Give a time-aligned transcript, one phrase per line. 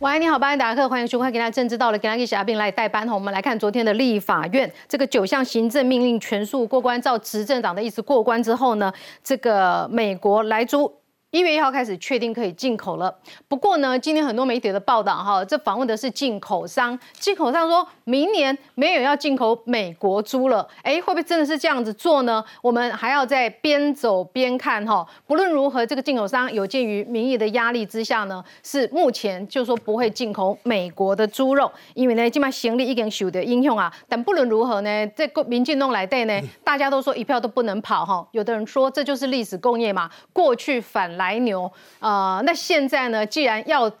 [0.00, 3.12] 喂，你好，巴安达克，欢迎收看《给大政治到了》，给大家下兵来代班哈。
[3.12, 8.92] 我们来看昨天的立法院这个九项行政命令全数过关，照执政党的意思过关之后呢，
[9.24, 10.88] 这个美国来租。
[11.30, 13.14] 一月一号开始确定可以进口了。
[13.48, 20.66] 不过呢，今天很多媒体的报道哈，这访问的是进口商，进口商说明年没有要进口美国猪了。
[20.82, 22.42] 哎，会不会真的是这样子做呢？
[22.62, 25.06] 我们还要在边走边看哈。
[25.26, 33.92] 不论如何，这个进口商有鉴于民意的压力之下呢，是目前就说不会进口美国的猪肉，因为呢，今麦行李已经受的影响啊。
[34.08, 38.26] 但不论如何呢，这个民进弄来对呢，大家都说一票都不能跑哈。
[38.32, 41.17] 有的人说这就是历史工业嘛，过去反。
[41.18, 43.26] 来牛，呃，那现在呢？
[43.26, 43.92] 既然要。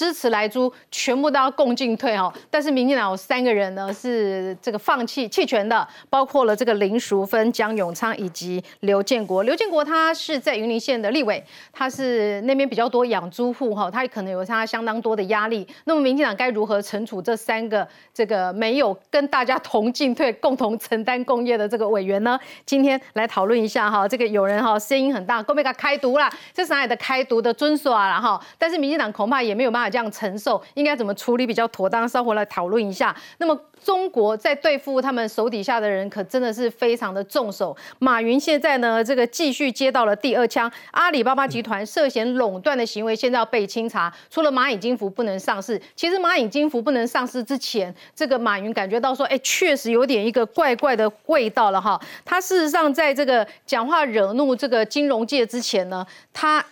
[0.00, 2.32] 支持来租，全部都要共进退哦。
[2.50, 9.42] 但是民进党有三个人呢，是这个放弃弃权的，包括了这个林淑芬、江永昌以及刘建国。
[9.42, 15.68] 刘建国他是在云林县的立委，他是那边比较多养猪户哈，他可能有他相当多的压力。
[15.84, 22.40] 那么民进党该如何惩处这三个这个没有跟大家同进退、共同承担共业的这个委员呢？
[22.64, 24.08] 今天来讨论一下哈。
[24.08, 26.32] 这个有人哈声音很大，够不够开毒啦？
[26.54, 28.08] 这是哪里的开毒的遵守啊？
[28.08, 29.89] 然后，但是民进党恐怕也没有办法。
[29.90, 32.08] 这样承受应该怎么处理比较妥当？
[32.08, 33.14] 稍后来讨论一下。
[33.38, 37.76] 那么中国在对付他们手底下的人，可真的是非常的重手。
[37.98, 44.12] 马云现在呢，这个继续接到了第二枪，阿里巴巴集团涉嫌垄断的行为，现在要被清查。
[44.28, 52.00] 除了蚂蚁金服不能上市，其实蚂蚁金服不能上市之前，这个马云感觉到说，哎，确实有点一个怪怪的味道了哈。
[52.24, 56.64] 他事实上在这个讲话惹怒这个金融界之前呢，他。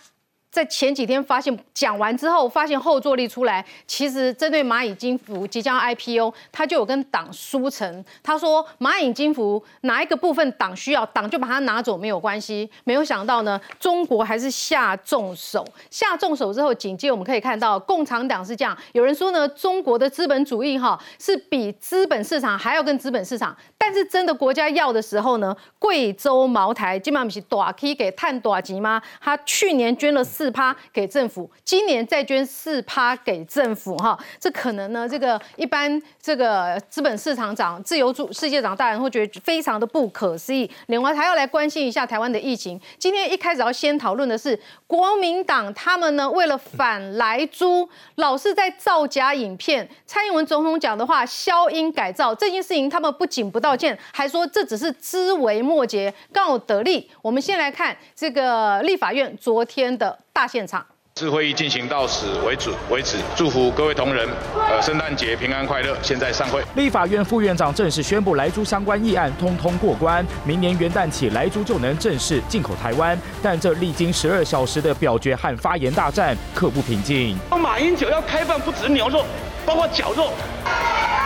[0.51, 12.67] 在前几天发现讲完之后，发现后坐力出来，其实针对蚂蚁金服即将 IPO，他就有跟党书成，他说蚂蚁金服哪一个部分党需要，党就把它拿走没有关系。
[12.83, 28.99] 没有想到呢，中国还是下重手，下重手之后，紧接我们可以看到共产党是这样，有人说呢，中国的资本主义哈是比资本市场还要跟资本市场，但是真的国家要的时候呢，贵州茅台基本上不是大 K 给探大吉吗？
[29.21, 30.25] 他去年捐了。
[30.39, 40.71] 四趴给政府，今年再捐四趴给政府，哈，这可能呢，这个一般这个资本市场长、自由主世界长大人会觉得非常的不可思议。
[40.87, 42.79] 另外还要来关心一下台湾的疫情。
[42.97, 44.57] 今天一开始要先讨论的是
[44.87, 49.85] 国民党，他们呢为了反来租，老是在造假影片。
[50.05, 57.11] 蔡英文总统讲的话，消音改造这件事情，他们不仅不道歉，还说这只是枝微末节，刚好得利。
[57.21, 60.17] 我们先来看这个立法院昨天的。
[60.31, 60.85] 大现场，
[61.15, 64.27] 次会议进行到此为止为止，祝福各位同仁，
[64.69, 65.97] 呃，圣诞节平安快乐。
[66.01, 66.63] 现在散会。
[66.75, 73.19] 立法院副院长正式宣布，莱猪相关议案通通过关，明年元旦起，莱猪就能正式进口台湾。
[73.41, 77.37] 但这历经十二小时的表决和发言大战，刻不平静。
[77.49, 79.25] 马英九要开放不止牛肉，
[79.65, 80.31] 包括绞肉，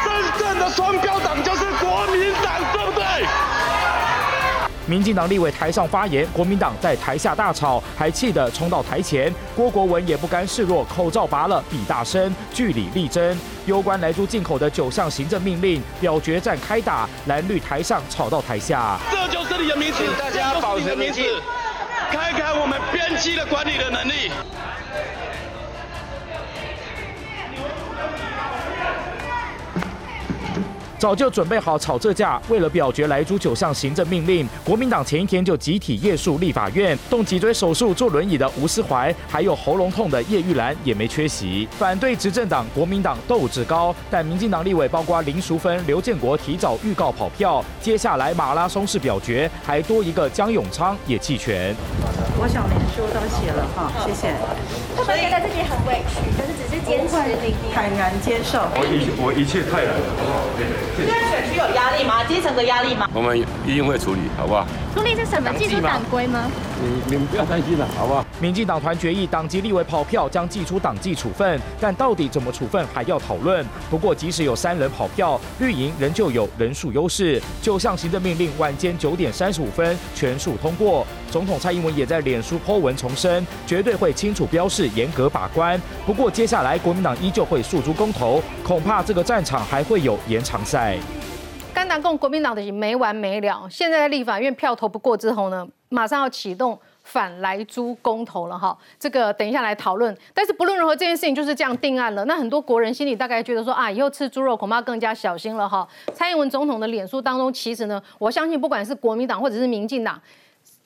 [0.04, 2.54] 真正的双标党就是国民党？
[4.86, 9.34] 民进党立委台上发言，国民党在台下大吵，还气得冲到台前。
[9.56, 13.38] 郭国文也不甘示弱，口罩拔了比大声，据理力争。
[13.66, 19.00] 攸关来猪进口的九项行政命令，表决战开打，蓝绿台上吵到台下。
[19.10, 21.22] 这就是你的名字，大家保持名字，
[22.12, 24.30] 看看我们边区的管理的能力。
[31.04, 41.68] 早就准备好吵这架，为了表决来租九项行政命令，国民党前一天就集体夜宿立法院，动脊椎手术坐轮椅的吴思怀，还有喉咙痛的叶玉兰也没缺席。
[41.78, 51.76] 反对执政党国民党斗志高，但民进党立委包括林淑芬、刘建国提早预告跑票，接下来马拉松式表决，还多一个江永昌也弃权。
[52.44, 54.36] 我想连书都写了哈，谢谢。
[54.98, 57.16] 他们觉得自己很委屈，可是只是坚持
[57.74, 58.60] 坦然接受。
[58.76, 60.44] 我一我一切泰然，好不好？
[60.98, 62.22] 现在选区有压力吗？
[62.26, 63.10] 基层的压力吗？
[63.14, 64.68] 我们一定会处理，好不好？
[64.94, 65.54] 处理是什么？
[65.54, 66.52] 技术党规吗？
[66.84, 68.26] 你你们不要担心了，好不好？
[68.42, 73.66] 民进党团决议，党籍立委跑票将寄出党纪处分，但到底怎么处分还要讨论。
[73.90, 77.42] 不过即使有三人跑票，绿营仍旧有人数优势。
[77.62, 81.08] 就像行政命令，晚间九点三十五分全数通过。
[81.32, 85.80] 总统蔡英文也在脸书 po 文重申，绝对会清楚标示，严格把关。
[86.04, 90.98] 不过接下来国民党依旧会诉诸公投，恐怕这个战场还会有延长赛。
[91.76, 98.76] 甘南共国民党的没完没了，现在立法院票投不过之后呢，马上要启动反来租公投了哈。
[99.00, 100.18] 这个等一下来讨论。
[100.34, 102.26] 但是不论如何，这件事情就是这样定案了。
[102.26, 105.88] 那很多国人心里大概觉得说啊，以后吃猪肉恐怕更加小心了哈。
[106.16, 110.20] 蔡英文总统的脸书当中，其实呢，我相信不管是国民党或者是民进党。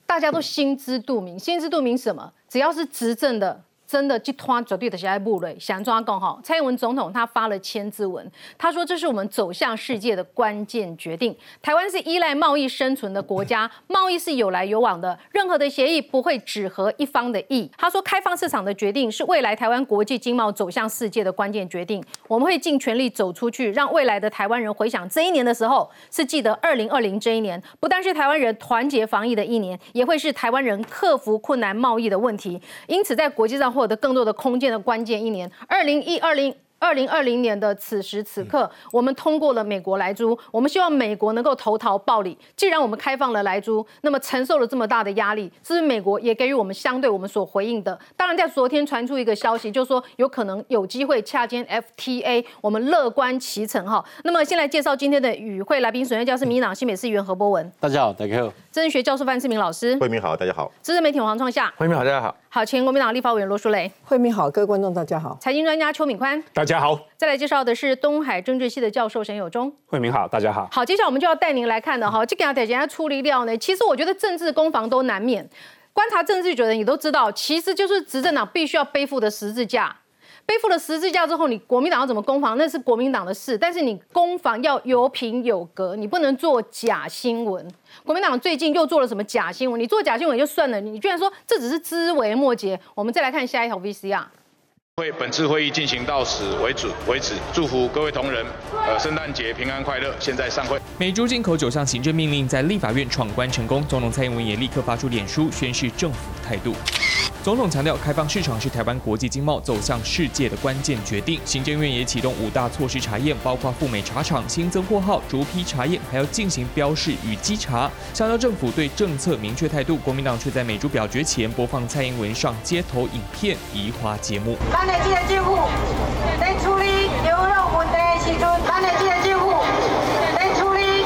[0.08, 2.34] 大家都心知肚明，心知肚明什么？
[2.50, 6.40] 只要是执政的真的这拖绝对的是爱布雷，想抓更好。
[6.44, 11.34] 蔡英文总统他发了千字文，他说这是我们走向世界的关键决定。
[11.62, 17.72] 台湾是依赖贸易生存的国家， 贸易是有来有往的，任何的协议不会只合一方的意。
[17.78, 32.62] 他说开放市场的决定是未来台湾国际经贸走向世界的关键决定，我们会尽全力走出去，让未来的台湾人回想这一年的时候是记得二零二零这一年，不但是台湾人团结防疫的一年，也会是台湾人克服困难贸易的问题。
[32.88, 33.77] 因此在国际上。
[33.78, 36.54] 获得更多的空间的关键一年，二零一二零。
[36.80, 42.38] 二零二零年的此时此刻，我们通过了美国来租，我们希望美国能够投桃报李。
[42.56, 47.98] 既然我们开放了来租，那么承受了这么大的压力，是不是美国也给予我们相对我们所回应的？
[48.16, 54.06] 当然，在昨天传出一个消息，就是说有可能有机会洽签 FTA，我们乐观其成哈。
[54.24, 58.54] 那么，先来介绍今天的与会来宾，首先教是民党新北市议员何博文，大家好，大家好。
[58.72, 60.72] 政治学教授范志明老师，慧明好，大家好。
[60.84, 62.38] 资深媒体黄创夏，慧明好，大家好。
[62.58, 65.38] 好，请国民党立法委员罗淑蕾，慧敏好，各位观众大家好。
[65.40, 67.00] 财经专家邱敏宽，大家好。
[67.16, 69.72] 再来介绍的是东海政治系的教授沈友忠。
[69.86, 70.68] 慧敏好，大家好。
[70.72, 73.56] 好，接下来我们就要带您来看的哈，这个要等下处理掉呢。
[73.60, 75.48] 其实我觉得政治攻防都难免，
[75.94, 79.96] 观察政治的人也都知道，其实就是执政党必须要背负的十字架。
[80.48, 83.58] 背负了十字架之后，你国民党要怎么攻防，那是国民党的事。
[83.58, 87.68] 但是你攻防要有品有格，你不能做假新闻。
[88.06, 89.78] 国民党最近又做了什么假新闻？
[89.78, 92.80] 你做假新闻就算了，你居然说这只是枝微末节。
[92.96, 94.24] 我们再来看下一条 VCR。
[95.00, 100.12] 会本次会议进行到此为止为止，祝福各位同仁，呃，圣诞节平安快乐。
[100.20, 100.82] 现在散会。
[100.98, 106.74] 美猪进口九项行政命令在立法院闯关成功，总统蔡英文也立刻发出脸书宣示政府态度。
[107.44, 111.40] 总统强调，开放市场是台湾国际经贸走向世界的关键决定。
[111.46, 117.90] 行政院也启动五大措施查验，包括赴美茶厂新增货号、逐批查验，还要进行标示与稽查。
[118.14, 119.96] 强调政府对政策明确态度。
[119.98, 124.58] 国民党却在美猪表决前播放蔡英文上街头影片，移花节目。
[124.88, 125.58] 咱的这个政府
[126.40, 129.52] 在处理牛肉问题的时阵，咱的这个政府
[130.34, 131.04] 在处理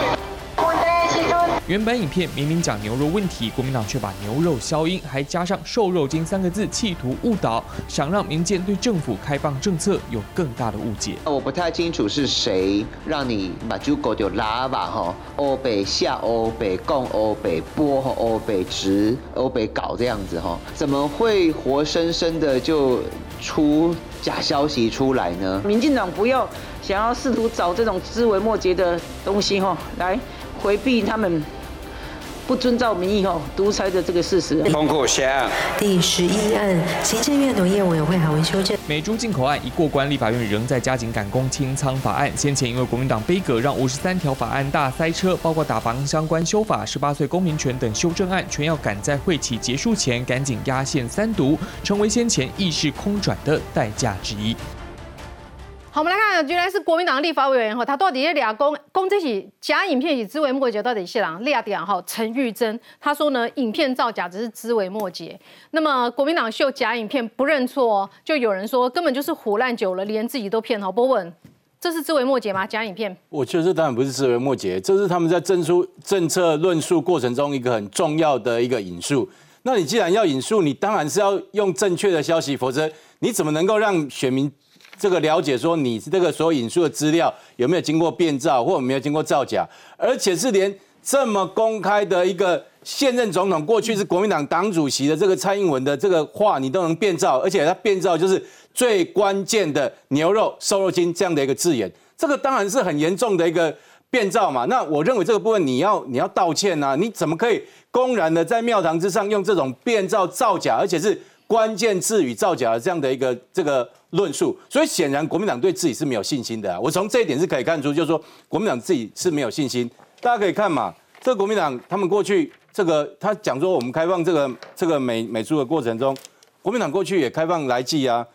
[0.57, 1.35] 问题的时阵。
[1.65, 11.15] 原本影片明明讲牛肉问题，国民党却把牛肉消音，还加上瘦肉精三个字，企图误导，想让民间对政府开放政策有更大的误解。
[11.23, 22.99] 我不太清楚是谁让你把猪狗就拉吧哈，欧北下欧北共欧北波和欧北直欧北搞这样子哈，怎么会活生生的就？
[23.41, 25.61] 出假消息出来呢？
[25.65, 26.47] 民进党不要
[26.81, 30.17] 想要试图找这种枝微末节的东西哈，来
[30.61, 31.43] 回避他们
[32.47, 34.61] 不遵照民意哦独裁的这个事实。
[34.71, 38.77] 通过下第十一案，行政院农业委员会还未修正。
[38.87, 42.31] 美猪进口案一过关，立法院仍在加紧赶工清仓法案。
[42.35, 54.55] 先前因为国民党杯葛，让五十三条法案大塞车，包括打房相关修法、十八岁公民权等修正案，全要赶在会期结束前赶紧压线三读，成为先前议事空转的代价之一。
[55.93, 62.01] 好，我们来看，原来是国民党立法委员哈，他到底是俩公公这起假影片以枝微末节到底是哪俩点哈？
[62.07, 65.37] 陈玉珍他说呢，影片造假只是枝微末节。
[65.71, 70.81] 那么国民党秀假影片不认错，就有人说根本就是胡烂久了，连自己都骗。
[70.81, 71.33] 好，波文，
[71.77, 72.65] 这是枝微末节吗？
[72.65, 73.13] 假影片？
[73.27, 79.29] 我觉得这当然不是枝微末节，这是他们在政出政策论述过程中一个很重要的一个引述。
[79.63, 84.49] 那你既然要引述，你当然是要用正确的消息，否则你怎么能够让选民？
[85.01, 89.67] 这个了解说，你这个所引述的资料有没有经过变造，或者没有经过造假，
[89.97, 98.39] 而且是连这么公开的一个现任总统，过去是国民党党主席的这个蔡英文的这个话，你都能变造，而且他变造就是
[98.75, 103.75] 最关键的牛肉瘦肉精这样的一个字眼，这个当然是很严重的一个
[104.11, 104.65] 变造嘛。
[104.65, 111.19] 那我认为这个部分你要你要道歉呐，你怎么可以公然的在庙堂之上用这种变造造假，而且是
[111.51, 113.87] 关键字语造假的这样的一个这个。
[114.11, 116.77] 论述，所以显然国民党对自己是没有信心的啊。
[116.77, 119.89] 我从这一点是可以看出，就是说国民党自己是没有信心。
[120.19, 126.13] 大家可以看嘛，这个国民党他们过去这个他讲说我们开放这个这个美美猪的过程中，
[126.61, 128.27] 国民党过去也开放来记啊。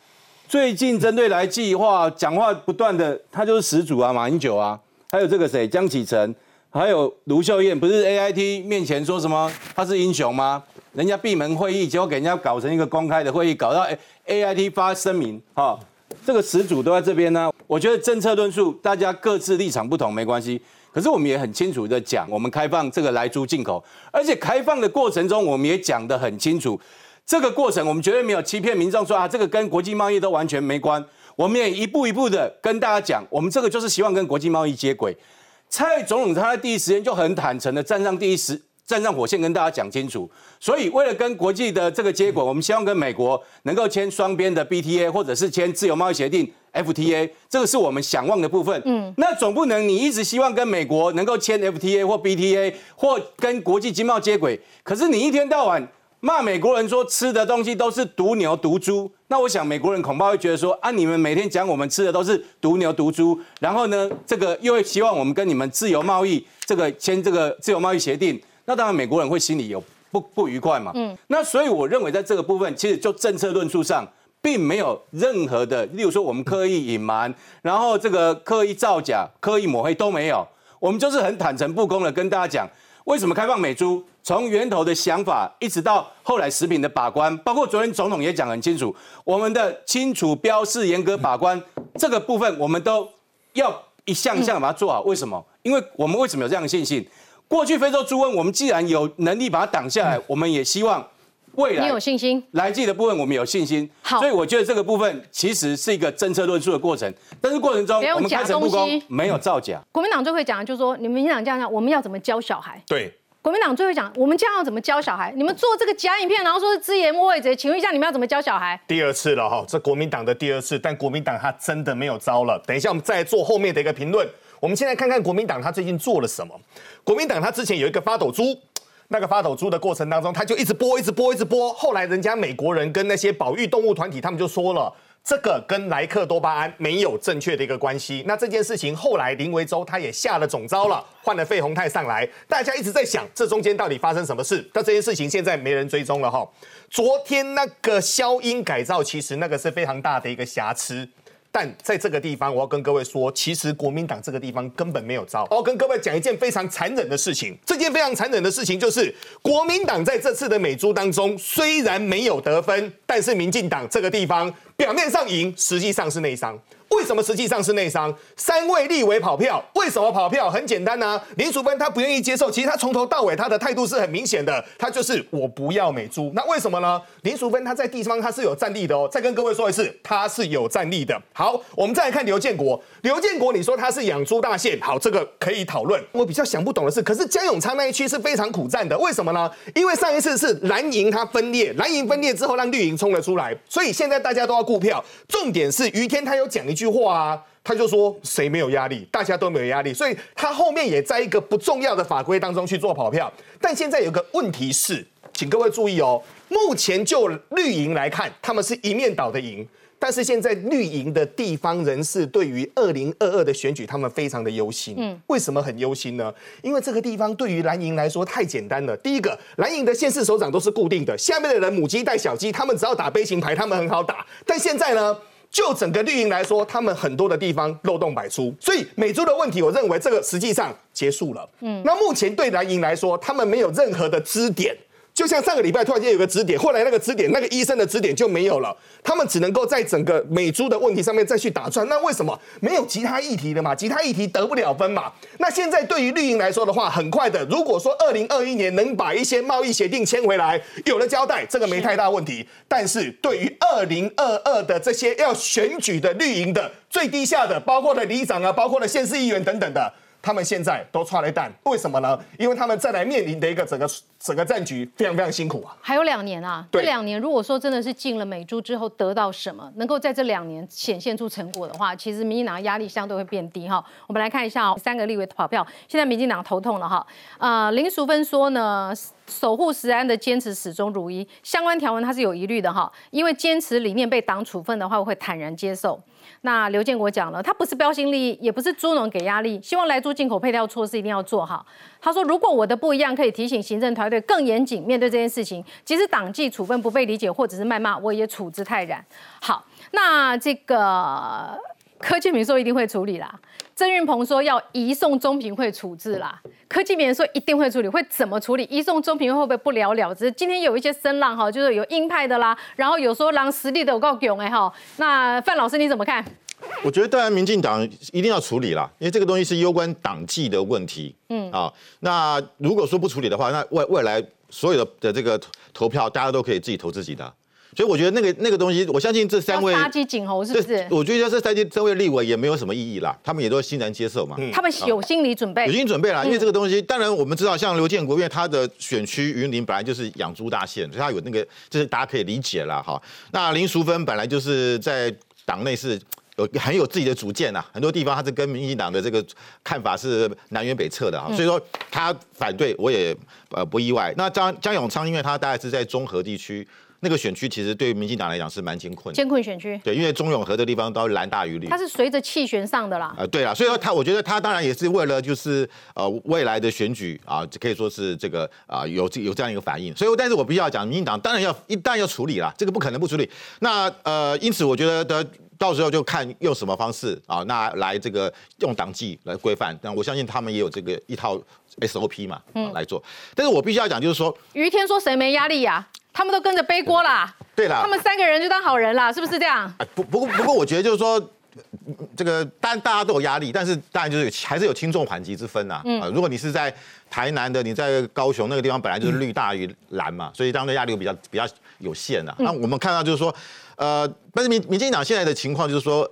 [0.48, 4.80] 最近针对来计话讲话不断的，他就是始祖啊，马英九啊，
[5.10, 6.34] 还有这个谁江启臣，
[6.70, 10.64] 还有卢秀燕，不是 A I T 面前说什么他是英雄吗？
[10.96, 13.86] 人家闭门会议，结果给人家搞成一个公开的会议，搞到
[14.24, 15.78] A I T 发声明，哈，
[16.24, 17.52] 这个始祖都在这边呢。
[17.66, 20.58] 我觉得政策论述大家各自立场不同没关系，
[20.90, 26.80] 可是我们也很清楚的讲，我们开放这个来猪进口，而且开放的过程中，我们也讲得很清楚，
[27.26, 31.04] 这个过程我们绝对没有欺骗民众说啊，这个跟国际贸易都完全没关。
[31.36, 35.14] 我们也一步一步的跟大家讲，我们这个就是希望跟国际贸易接轨。
[35.68, 38.62] 蔡总统他在第一时间就很坦诚的站上第一时。
[38.86, 40.30] 站上火线跟大家讲清楚。
[40.60, 48.80] 所以为了跟国际的这个接轨，我们希望跟美国能够签双边的 BTA，或者是签自由贸易协定 FTA，这个是我们想望的部分。
[48.84, 55.86] 嗯，那总不能你一直希望跟美国能够签 FTA 或 BTA，或跟国际经贸接轨，可是你一天到晚
[56.20, 70.92] 骂美国人说吃的东西都是毒牛毒猪，那我想美国人恐怕会觉得说啊，你们每天讲我们吃的都是毒牛毒猪，然后呢，这个又会希望我们跟你们自由贸易这个签这个自由贸易协定，那当然美国人会心里有不不愉快嘛。
[70.94, 74.06] 嗯，那所以我认为在这个部分，其实就政策论述上。
[74.42, 80.46] 并没有任何的，例如说我们刻意隐瞒，然后这个刻意造假、刻意抹黑都没有，
[80.78, 82.68] 我们就是很坦诚不公的跟大家讲，
[83.06, 88.94] 为什么开放美猪，从源头的想法一直到后来食品的把关，包括昨天总统也讲很清楚，
[89.24, 91.60] 我们的清楚标示、严格把关
[91.98, 93.08] 这个部分，我们都
[93.54, 95.00] 要一项一项把它做好。
[95.02, 95.44] 为什么？
[95.62, 97.04] 因为我们为什么有这样的信心？
[97.48, 101.06] 过去非洲猪瘟，我们既然有能力把它挡下来，我们也希望。
[101.52, 102.44] 未来你有信心？
[102.50, 107.10] 来记的部分我们有信心，好，所以我觉得这个部分其实是一个政策论述的过程，
[107.40, 109.80] 但是过程中我们开诚布公，没有造假。
[109.90, 112.78] 国民党最会讲的就是说，你们民进党这样讲，我们要怎么教小孩？
[112.86, 113.10] 对，
[113.40, 115.32] 国民党最会讲，我们将要怎么教小孩？
[115.34, 118.78] 你们做这个假影片，然后说是自言莫者，请问一下，你们要怎么教小孩？
[118.86, 122.62] 第二次了哈，这国民党的第二次，但国民党他真的没有招了。
[122.66, 124.28] 等一下我们再做后面的一个评论。
[124.66, 126.52] 我们现在看看国民党他最近做了什么。
[127.04, 128.42] 国民党他之前有一个发抖猪。
[129.08, 131.72] 那个发抖猪的过程当中，他就一直播，一直播，一直播。
[131.74, 134.92] 后来人家美国人跟那些保育动物团体，他们就说了，
[135.22, 138.24] 这个跟莱克多巴胺没有正确的一个关系。
[138.26, 144.68] 那这件事情后来林维洲他也下了总招了，换了费鸿泰上来，大家一直在想这中间到底发生什么事。
[144.72, 146.44] 但这件事情现在没人追踪了哈。
[146.90, 151.08] 昨天那个消音改造，其实那个是非常大的一个瑕疵。
[151.58, 155.48] 但在这个地方，我要跟各位说，其实国民党这个地方根本没有招。
[155.50, 157.56] 我要跟各位讲一件非常残忍的事情。
[157.64, 159.10] 这件非常残忍的事情就是，
[159.40, 166.58] 国民党在这次的美珠当中虽然没有得分，但是民进党这个地方表面上赢，实际上是内伤。
[166.90, 168.14] 为什么实际上是内伤？
[168.36, 170.48] 三位立委跑票，为什么跑票？
[170.48, 172.48] 很简单呐，林淑芬她不愿意接受。
[172.48, 176.30] 其实她从头到尾她的态度是很明显的，她就是我不要美猪。
[176.34, 177.02] 那为什么呢？
[177.22, 179.08] 林淑芬她在地方她是有战力的哦。
[179.10, 181.20] 再跟各位说一次，她是有战力的。
[181.32, 182.80] 好，我们再来看刘建国。
[183.02, 186.00] 刘建国，你说他是养猪大县，好，这个可以讨论。
[186.12, 189.50] 我比较想不懂的是，可是江永昌那一区是非常苦战的，为什么呢？
[189.74, 195.02] 因为上一次是蓝营他分裂，蓝营分裂之后让绿营冲了出来，所以现在大家都要股票。
[195.28, 203.32] 重点是于天他有讲一句话啊，他就说谁没有压力，大家都没有压力，所以他后面也在一个不重要的法规当中去做跑票。
[203.60, 209.66] 但现在有个问题是，请各位注意哦，目前就绿营来看，他们是一面倒的赢。
[209.98, 214.94] 但是现在绿营的地方人士对于二零二二的选举，他们非常的忧心。
[214.98, 216.32] 嗯，为什么很忧心呢？
[216.62, 218.96] 因为这个地方对于蓝营来说太简单了。
[218.98, 224.24] 第一个，蓝营的县市首长都是固定的，下面的人母鸡带小鸡，他们只要打悲情牌，他们很好打。
[224.44, 225.16] 但现在呢，
[225.50, 228.54] 就整个绿营来说，他们很多的地方漏洞百出。
[228.60, 231.48] 所以美洲的问题，我认为这个实际上结束了。
[231.60, 234.76] 嗯，那目前对蓝营来说，他们没有任何的支点。
[235.16, 241.88] 就像上个礼拜突然间有个支点，后来那个支点那个医生的支点就没有了，他们只能够在整个美猪的问题上面再去打转。
[241.88, 243.74] 那为什么没有其他议题了嘛？
[243.74, 245.10] 其他议题得不了分嘛？
[245.38, 252.46] 那现在对于绿营来说的话，很快的，如果说二零二一年能把一些贸易协定签回来，有了交代，这个没太大问题。
[252.68, 259.90] 但是对于二零二二的这些要选举的绿营的最低下的，包括了里长啊，包括了县市议员等等的。
[260.22, 262.18] 他们现在都踹了一蛋，为什么呢？
[262.36, 265.76] 因为他们再来面临的一个整个整个战局非常非常辛苦啊。
[265.80, 273.84] 还有两年啊，这两年如果说真的是进了美猪之后得到什么，能够在这两年显现出成果的话，其实民进党压力相对会变低哈。
[274.06, 277.06] 我们来看一下哦，三个立委跑票，现在民进党头痛了哈。
[277.38, 278.92] 呃，林淑芬说呢，
[279.26, 286.00] 守护食安的坚持始终如一，相关条文他是有疑虑的哈，因为坚持理念被党处分的话，我会坦然接受。
[286.40, 291.64] 那刘建国讲了，他不是标新立异，也不是猪农给压力，希望来猪进口配套措施一定要做好。
[292.00, 295.64] 他说，如果我的不一样，可以提醒行政团队更严谨面对这件事情。
[295.84, 299.04] 即使党纪处分不被理解或者是谩骂，我也处之泰然。
[299.40, 301.58] 好，那这个
[301.98, 303.34] 柯建铭说一定会处理啦。
[303.74, 308.64] 郑运鹏说要移送中评会处置啦，科技名人说一定会处理，会怎么处理？
[308.70, 310.32] 移送中评会会不会不了了之？
[310.32, 316.24] 今天有一些声浪哈，就是有鹰派的啦，然后有说狼实力的我告勇哎哈，那范老师你怎么看？
[316.82, 317.82] 我觉得当然民进党
[318.12, 321.14] 一定要处理啦，因为这个东西是攸关党纪的问题。
[321.28, 325.40] 嗯啊，那如果说不处理的话，那未未来所有的的这个
[325.74, 327.32] 投票，大家都可以自己投自己的。
[327.76, 330.86] 所以我觉得那个那个东西，我相信这三位要杀鸡儆猴是不是？
[330.90, 334.36] 我觉得这三位三位立委也没有什么意义啦，他们也都欣然接受嘛。
[334.52, 342.80] 他们有心理准备，有心理准备啦，因为嗯这个东西，当然我们知道，像刘建国，因为他的选区云林本来就是养猪大县，所以他有那个，就是大家可以理解啦。
[342.80, 343.02] 哈。
[343.32, 346.00] 那林淑芬本来就是在党内是。
[346.36, 349.24] 有很有自己的主见呐，很多地方他是跟民进党的这个
[349.64, 353.16] 看法是南辕北辙的哈，嗯所以说他反对我也
[353.50, 354.12] 呃不意外。
[354.16, 356.66] 那张江永昌，因为他大概是在中和地区
[357.00, 359.16] 那个选区，其实对民进党来讲是蛮艰困的。
[359.16, 361.68] 艰困选区，对，因为中永和的地方都蓝大于绿。
[361.68, 363.14] 它是随着气旋上的啦。
[363.18, 369.96] 啊、对啦，所以说他，我觉得他当然也是为了就是呃未来的选举啊，可以说是这个啊、有这有这样一个反应。
[369.96, 373.30] 所以，但是我必须要讲，民进党当然要一旦要处理啦，这个不可能不处理。
[373.60, 375.26] 那呃，因此我觉得的。
[375.58, 379.78] 到时候就看用什么方式啊，那来这个用党纪来规范。
[379.82, 381.40] 但我相信他们也有这个一套
[381.80, 383.02] SOP 嘛，嗯，来做。
[383.34, 387.34] 但是我必须要讲，就是说，于天说谁没压力呀、他们都跟着背锅啦。
[387.54, 389.64] 对啦他们三个人就当好人啦，是不是这样？
[389.78, 391.18] 啊，不不过不过，我觉得就是说，
[392.16, 395.82] 这个当然大家都有压力，但是当然就是有还是有轻重缓急之分呐、啊。
[395.84, 396.74] 嗯如果你是在
[397.10, 401.46] 台南的，你在高雄那个地方本来就是绿大于蓝嘛，所以当然压力比较比较
[401.78, 402.36] 有限呐、啊。
[402.38, 403.34] 那、我们看到就是说，
[403.76, 406.08] 呃，但是民民进党现在的情况就是说，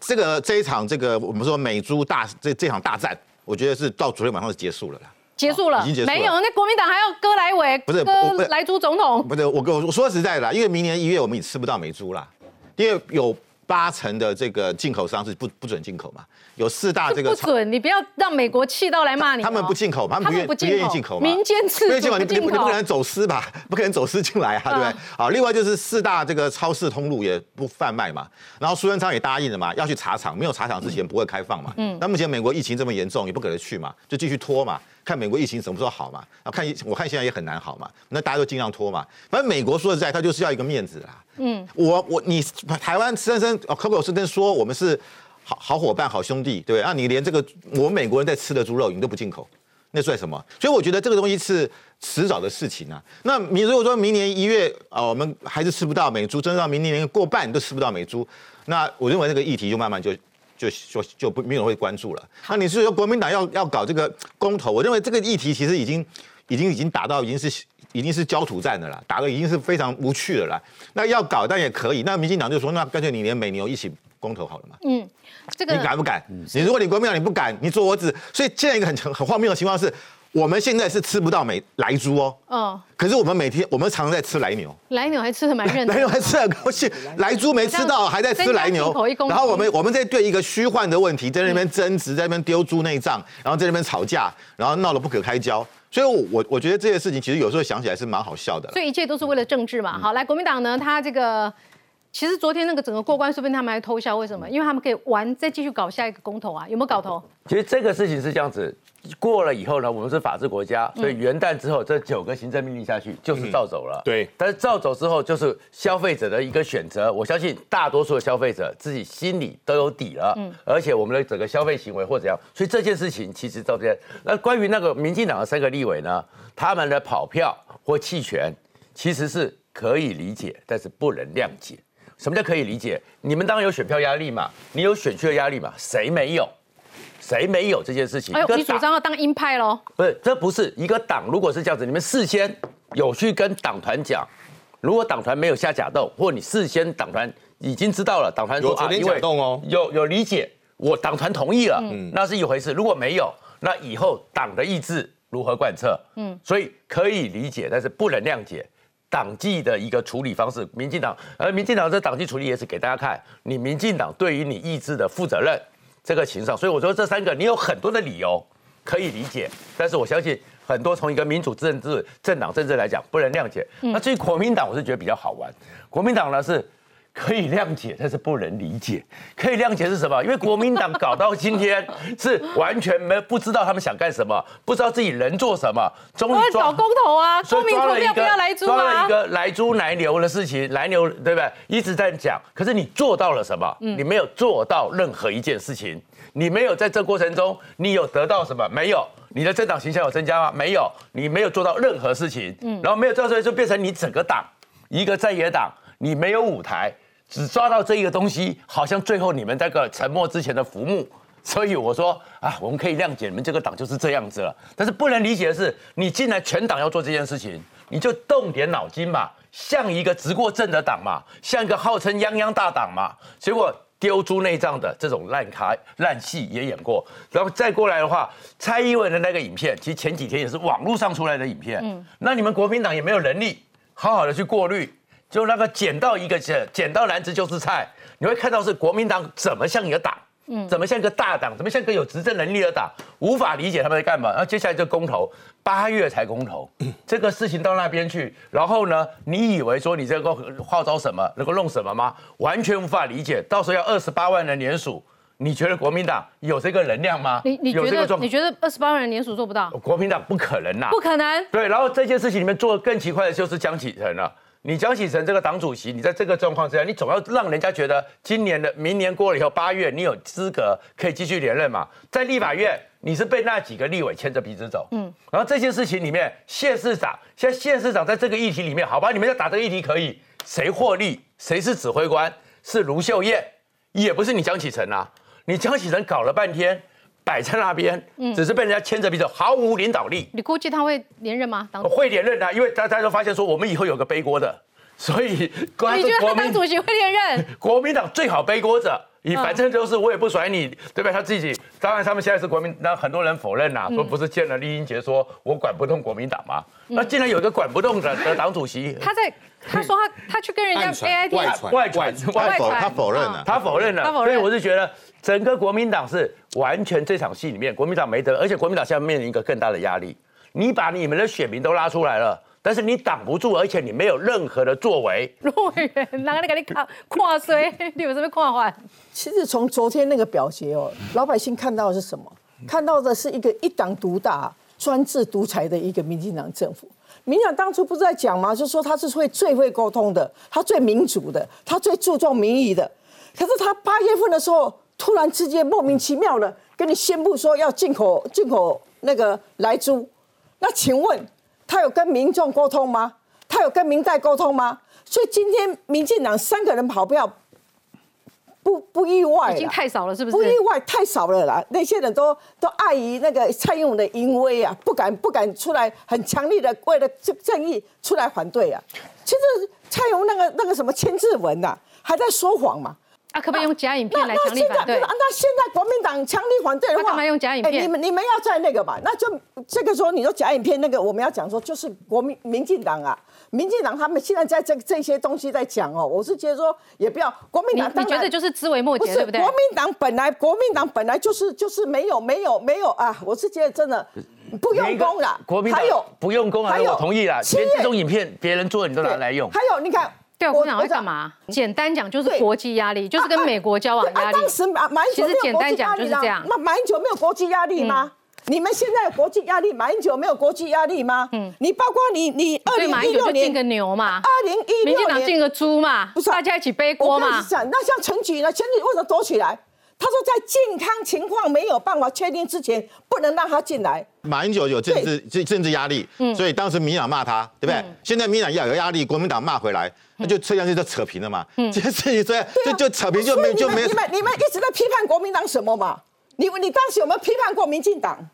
[0.00, 5.12] 这个这一场这个我们说美猪大这这场大战，我觉得是到昨天晚上是结束了啦。
[5.36, 8.02] 结束了，已经结束了没有，那国民党还要割来尾，不是
[8.48, 9.26] 来猪总统。
[9.26, 12.28] 不是我跟我说实在的啦，因为明年一月我们也吃不到美猪啦，
[12.74, 13.36] 因为有
[13.68, 19.44] 八成的这个进口商是不不准进口嘛，有四大这个不准，你不要让美国气到来骂你哦。
[19.44, 22.72] 他们不进口，他们不愿愿意进口嘛，民间自不愿意进口，你你你不可。
[22.72, 23.44] 能走私吧？
[23.68, 24.94] 不可能走私进来啊，对不对？
[25.18, 28.26] 好，另外就是四大这个超市通路也不贩卖嘛，
[28.58, 31.74] 然后苏贞昌也答应了嘛，要去查厂，没有查厂之前不会开放嘛。
[31.76, 36.22] 嗯那目前美国疫情这么严重，也不可能去嘛，就继续拖嘛，看美国疫情什么时候好嘛。
[36.42, 39.06] 啊看我看现在也很难好嘛，那大家都尽量拖嘛。
[39.30, 41.24] 反正美国说实在，他就是要一个面子啦。
[41.38, 42.42] 嗯，我我你
[42.78, 44.98] 台湾深深哦口口声声说我们是
[45.44, 46.82] 好好伙伴、好兄弟，对不对？
[46.82, 49.48] 啊，你连这个我们美国人在吃的猪肉你都不进口，
[49.92, 50.44] 那算什么？
[50.60, 53.02] 所以我觉得这个东西是迟早的事情啊。
[53.22, 58.26] 那你如果说明年一月啊、我们还是吃不到美猪，真的到明年过半都吃不到美猪，
[58.66, 60.14] 那我认为这个议题就慢慢就。
[60.58, 62.28] 就就就不没有人会关注了。
[62.48, 64.70] 那你是说国民党要要搞这个公投？
[64.72, 66.04] 我认为这个议题其实已经
[66.48, 70.60] 已经已经打到已经是已经是焦土战的啦，打的已经是非常无趣了啦。
[70.92, 72.02] 那要搞但也可以。
[72.02, 73.90] 那民进党就说，那干脆你连美牛一起
[74.20, 74.76] 公投好了嘛？
[74.84, 75.08] 嗯，
[75.56, 76.22] 这个你敢不敢？
[76.28, 78.14] 你如果你国民党你不敢，你做我只。
[78.32, 79.92] 所以现在一个很很很荒谬的情况是，
[80.38, 84.72] 我们现在是吃不到美来猪哦，哦，可是我们每天我们常常在吃来牛。
[84.90, 85.86] 来牛还吃的蛮认真。
[85.88, 88.94] 来牛还吃的很高兴，来猪没吃到，还在吃来牛
[89.28, 95.66] 然后我们我们在对一个虚幻的问题，在那边争执，在那边丢猪内脏，然后在那边吵架，然后闹得不可开交。
[95.90, 98.72] 所以我，我我觉得这些事情其实有时候想起来是蛮好笑的啦。
[98.74, 99.98] 所以一切都是为了政治嗯嘛。
[99.98, 101.52] 好，来国民党呢，他这个
[102.10, 104.48] 其实昨天那个整个过关，说不定他们还偷笑，为什么？
[104.48, 107.22] 因为他们可以玩，再继续搞下一个公投啊，有没有搞头？
[107.46, 108.74] 其实这个事情是这样子，
[109.18, 114.00] 过了以后呢，我们是法治国家，所以元旦之后这九个行政命令下去就是照走了。
[114.04, 120.34] 对，但是照走之后就是消费者的一个选择，我相信大多数的消费者自己心里都有底了。
[120.38, 126.24] 嗯，而且我们的整个消费行为或怎样，所以这件事情其实到这边，那关于那个民进党的三个立委呢，
[126.56, 128.52] 他们的跑票或弃权
[128.94, 131.78] 其实是可以理解，但是不能谅解。
[132.18, 133.00] 什么叫可以理解？
[133.20, 136.48] 你们当然有选票压力嘛，你有选区的压力嘛，谁没有？
[137.20, 138.34] 谁没有这件事情？
[138.34, 139.78] 哎呦，你主张要当鹰派喽？
[139.96, 141.24] 不是，这不是一个党。
[141.30, 142.54] 如果是这样子，你们事先
[142.94, 144.26] 有去跟党团讲，
[144.80, 151.82] 如果党团没有下假动，或你事先党团已经知道了，党团说有因为假动哦有有理解，我党团同意了，
[152.14, 152.72] 那是一回事。
[152.72, 156.00] 如果没有，那以后党的意志如何贯彻？
[156.16, 158.66] 嗯，所以可以理解，但是不能谅解。
[159.10, 165.58] 党纪的一个处理方式，民进党，而民进党这党纪处理也是给大家看，你民进党对于你意志的负责任
[166.04, 168.44] 这个情上，所以我说这三个你有很多的理由
[168.84, 173.66] 可以理解，但是我相信很多从一个民主政治政党政治来讲不能谅解。
[173.80, 175.52] 那至于国民党，我是觉得比较好玩，
[175.90, 176.66] 国民党呢是。
[177.18, 179.04] 可以谅解，但是不能理解。
[179.36, 180.22] 可以谅解是什么？
[180.22, 181.84] 因为国民党搞到今天
[182.18, 189.08] 是完全没不知道他们想干什么，不知道自己能做什么，终于抓我要搞公投啊，所以公民投票不要来猪抓了啊一。
[189.08, 191.50] 个来猪来牛的事情，来牛对不对？
[191.66, 193.76] 一直在讲，可是你做到了什么？
[193.80, 196.00] 嗯你没有做到任何一件事情，
[196.34, 198.68] 你没有在这过程中，你有得到什么？
[198.68, 199.04] 没有。
[199.30, 200.52] 你的政党形象有增加吗？
[200.54, 200.90] 没有。
[201.12, 204.44] 你没有做到任何事情，嗯然后没有做到，就变成你整个党
[204.88, 206.92] 一个在野党，你没有舞台，
[207.28, 211.08] 只抓到这一个东西，好像最后你们那个沉默之前的浮木。
[211.44, 233.62] 所以我说啊，我们可以谅解你们这个党就是这样子了，但是不能理解的是，你竟然全党要做这件事情，你就动点脑筋嘛，像一个执过政的党嘛，像一个号称泱泱大党嘛，结果丢猪内脏的这种烂卡烂戏也演过，然后再过来的话，蔡英文的那个影片，其实前几天也是网络上出来的影片，嗯，那你们国民党也没有能力
[233.94, 234.97] 好好的去过滤，
[235.30, 237.88] 就那个捡到一个捡捡到篮子就是菜，
[238.18, 240.16] 你会看到是国民党怎么像一个党。
[240.50, 244.30] 嗯，怎么像一个大党，怎么像一个有执政能力的党，无法理解他们在干嘛。
[244.30, 245.30] 然后接下来就公投，
[245.62, 246.66] 八月才公投，
[247.06, 250.34] 这个事情到那边去，然后呢，你以为说你这个
[250.66, 252.14] 号召什么，能够弄什么吗？
[252.38, 253.44] 完全无法理解。
[253.46, 255.04] 到时候要二十八万人联署，
[255.36, 257.42] 你觉得国民党有这个能量吗？
[257.44, 259.68] 你你觉得你觉得二十八万人联署做不到？
[259.82, 261.46] 国民党不可能呐，不可能。
[261.52, 264.32] 对，然后这件事情里面做的更奇怪的就是江启臣了。
[264.62, 271.88] 你江启臣这个党主席，你在这个状况之下，你总要让人家觉得今年的明年过了以后，八月你有资格可以继续连任嘛？
[272.10, 275.12] 在立法院，你是被那几个立委牵着鼻子走，嗯。
[275.30, 282.32] 然后这件事情里面，谢市长现在谢市长在这个议题里面，好吧，你们要打这个议题可以，谁获利，谁是指挥官？
[282.62, 283.42] 是卢秀燕，
[283.92, 285.08] 也不是你江启臣啊。
[285.44, 286.82] 你江启臣搞了半天。
[287.28, 288.02] 摆在那边，
[288.34, 290.30] 只是被人家牵着鼻子，毫无领导力。
[290.32, 291.68] 你估计他会连任吗？
[291.70, 294.58] 当会连任的，因为大家都发现说，我们以后有个背锅的，
[294.96, 295.52] 所以
[295.94, 297.44] 你觉得他当主席会连任？
[297.60, 301.12] 国民党最好背锅者，你反正就是我也不甩你，对不对？
[301.12, 306.64] 他自己，当然他们现在是国民，那很多人否认呐，说不是见了丽英杰说我管不动国民党吗？
[306.86, 309.30] 那竟然有一个管不动的的党主席，他在
[309.70, 314.90] 他说他他去跟人家 A I T 外传外传外传，他否认了，他否认了，所以我是觉得。
[315.20, 320.16] 整个国民党是完全这场戏里面，国民党没得，而且国民党现在面临一个更大的压力。
[320.52, 325.30] 你把你们的选民都拉出来了，但是你挡不住，而且你没有任何的作为。
[325.42, 327.70] 陆委员，哪个你给 你看跨衰？
[327.94, 328.74] 你有什么跨换？
[329.12, 332.32] 其实从昨天那个表决哦，老百姓看到的是什么？
[332.66, 336.88] 看到的是一个一党独大、专制独裁的一个民进党政府。
[337.24, 338.54] 民进党当初不是在讲吗？
[338.54, 342.90] 就说他是会最会沟通的，他最民主的，他最注重民意的。
[343.36, 344.74] 可是他八月份的时候。
[344.98, 350.06] 突然之间莫名其妙的跟你宣布说要进口进口那个来猪，
[350.58, 351.26] 那请问
[351.66, 353.14] 他有跟民众沟通吗？
[353.48, 354.80] 他有跟民代沟通吗？
[355.04, 357.32] 所以今天民进党三个人跑票
[358.62, 360.36] 不不意外，已经太少了，是不是？
[360.36, 361.64] 不意外，太少了啦。
[361.70, 368.82] 那些人都都碍于那个蔡英文的淫威啊，不敢不敢出来很强力的为了正正义出来反对啊。
[369.24, 372.96] 其实蔡英文那个那个什么签字文呐，还在说谎嘛。
[373.32, 374.98] 啊，可不可以用假影片来强力反对？
[375.00, 377.84] 那现在国民党强力反对的话，干嘛用假影片？
[377.84, 378.96] 你们你们要在那个嘛？
[379.04, 379.28] 那就
[379.66, 383.16] 这个时候你说假影片那个，我们要讲说就是国民民进党啊，
[383.50, 389.38] 民进党他们现在在这这些东西在讲哦，我是觉得说也不要国民党，你觉得就是枝微末节，对不对？
[389.42, 394.04] 国民党本来国民党本来就是就是没有没有没有啊，我是觉得真的
[394.58, 395.38] 不用功了。
[395.44, 399.50] 国民党还有不用功啊，我同意了，连这种影片别人做你都拿来用。
[399.50, 400.10] 还有你看。
[400.38, 401.32] 对，我想会干嘛？
[401.48, 404.32] 简单讲就是国际压力，就是跟美国交往压力。
[404.32, 408.12] 当时马马英九没有国际压力啦，那马英九没有国际压力吗？
[408.46, 411.28] 你们现在有国际压力，马英九没有国际压力吗？
[411.32, 417.44] 嗯，你包括你你二零一六年进个牛嘛，二零一六年进个猪嘛，不是大家一起背锅嘛？
[417.50, 418.52] 那像陈菊呢？
[418.52, 419.58] 陈菊为什么躲起来？
[419.98, 424.06] 他说在健康情况没有办法确定之前，不能让他进来。
[424.22, 427.84] 马英九有政治政政治压力，所以当时民党骂他，对不对？
[428.04, 429.92] 现在民党要有压力，国民党骂回来。
[430.20, 433.86] 那就这样就扯平了嘛，这件事情这样就就扯平就没就没。
[433.86, 436.00] 你们你们一直在批判国民党什么嘛？
[436.36, 438.28] 你你当时有没有批判过民进党？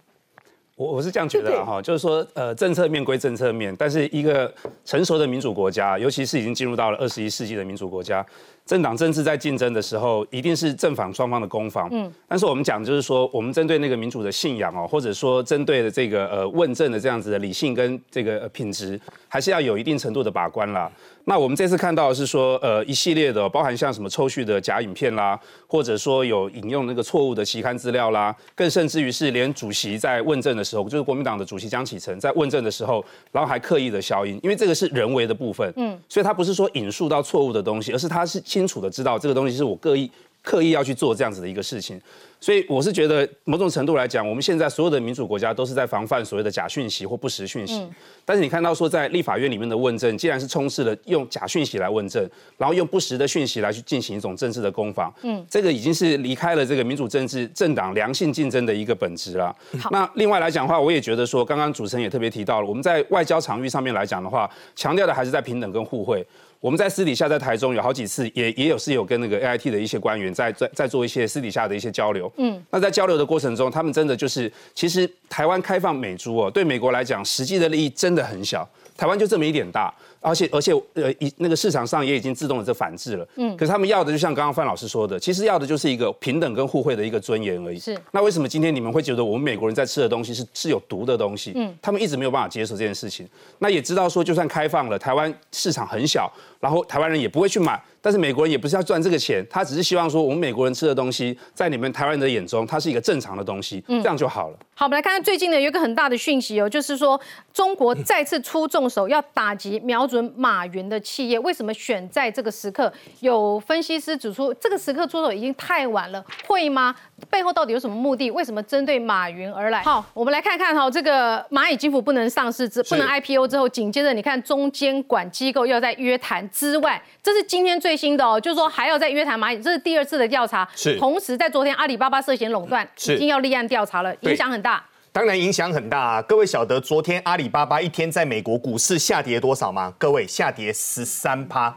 [0.76, 4.52] 我我是这样觉得哈，就是说呃政策面归政策面，但是一个
[4.84, 8.24] 成熟的民主国家，尤其是已经进入到了二十一世纪的民主国家。
[8.66, 11.86] 政党政治在竞争的时候，一定是正反双方的攻防。
[11.92, 18.98] 嗯，但是我们讲就是说，我们针对那个民主的信仰哦，或者说针对的这个呃问政的这样子的理性跟这个品质，
[19.28, 20.90] 还是要有一定程度的把关啦。
[21.26, 35.70] 那我们这次看到的是说，呃，一系列的包含像什么抽蓄的假影片啦，或者说有引用那个错误的期刊资料啦，更甚至于是连主席在问政的时候，就是国民党的主席江启臣在问政的时候，然后还刻意的消音，因为这个是人为的部分。
[35.76, 38.42] 嗯，所以他不是说引述到错误的东西，而是他是。
[38.54, 40.08] 清楚的知道这个东西是我刻意
[40.40, 41.98] 刻意要去做这样子的一个事情，
[42.38, 47.82] 所以我是觉得某种程度来讲，我们现在所有的民主国家都是在防范所谓的假讯息或不实讯息。
[48.26, 52.22] 但是你看到说在立法院里面的问政，既然是充斥了用假讯息来问政，
[52.58, 59.56] 然后用不实的讯息来去进行一种政治的攻防，嗯，这个已经是离开了这个民主政治政党良性竞争的一个本质了。
[59.90, 66.22] 那另外来讲的话，我也觉得说，刚刚主持人也特别提到了，我们在外交场域上面来讲的话，强调的还是在平等跟互惠。
[66.64, 72.32] 我们在私底下在台中有好几次，也也有是有跟那个 AIT 的一些官员在在在做一些私底下的一些交流。
[72.38, 78.66] 嗯，那在交流的过程中，他们真的就是，其实台湾开放美猪哦，对美国来讲，实际的利益真的很小。
[78.96, 83.26] 台湾就这么一点大，而且而且呃，一那个市场上也已经自动的这反制了。
[83.34, 87.78] 嗯，可是他们要的就像刚刚范老师说的，其实要的就是一个平等跟互惠的一个尊严而已。
[87.78, 87.98] 是。
[88.12, 91.52] 那为什么今天你们会觉得我们美国人在吃的东西是是有毒的东西？
[91.56, 93.28] 嗯，他们一直没有办法接受这件事情。
[93.58, 97.80] 那也知道说，就算开放了，台湾市场很小，然后台湾人也不会去买。
[98.04, 104.58] 但是美国人也不是要赚这个钱，他只是希望说，我们美国人吃的东西，在你们台湾人的眼中，它是一个正常的东西，这样就好了。
[104.74, 107.18] 好，我们来看看最近呢有一个很大的讯息哦，就是说
[107.54, 111.38] 中国再次出重手，要打击瞄准马云的企业。
[111.38, 112.92] 为什么选在这个时刻？
[113.20, 116.94] 有分析师指出，这个时刻出手已经太晚了，会吗？
[117.30, 118.30] 背后到底有什么目的？
[118.30, 119.80] 为什么针对马云而来？
[119.82, 130.68] 好，我们来看看哈，这个蚂蚁金服不能上市之不能 IPO 之后，紧接着你看中监管机构要在约谈之外，这是今天最新的哦，就是说还要再约谈蚂蚁，这是第二次的调查。
[130.74, 134.84] 是，同时在昨天阿里巴巴涉嫌垄断，已经要立案调查了，影响很大。
[135.12, 136.22] 当然影响很大啊！
[136.22, 139.94] 各位晓得昨天阿里巴巴一天在美国股市下跌多少吗？
[139.96, 141.72] 各位下跌十三趴。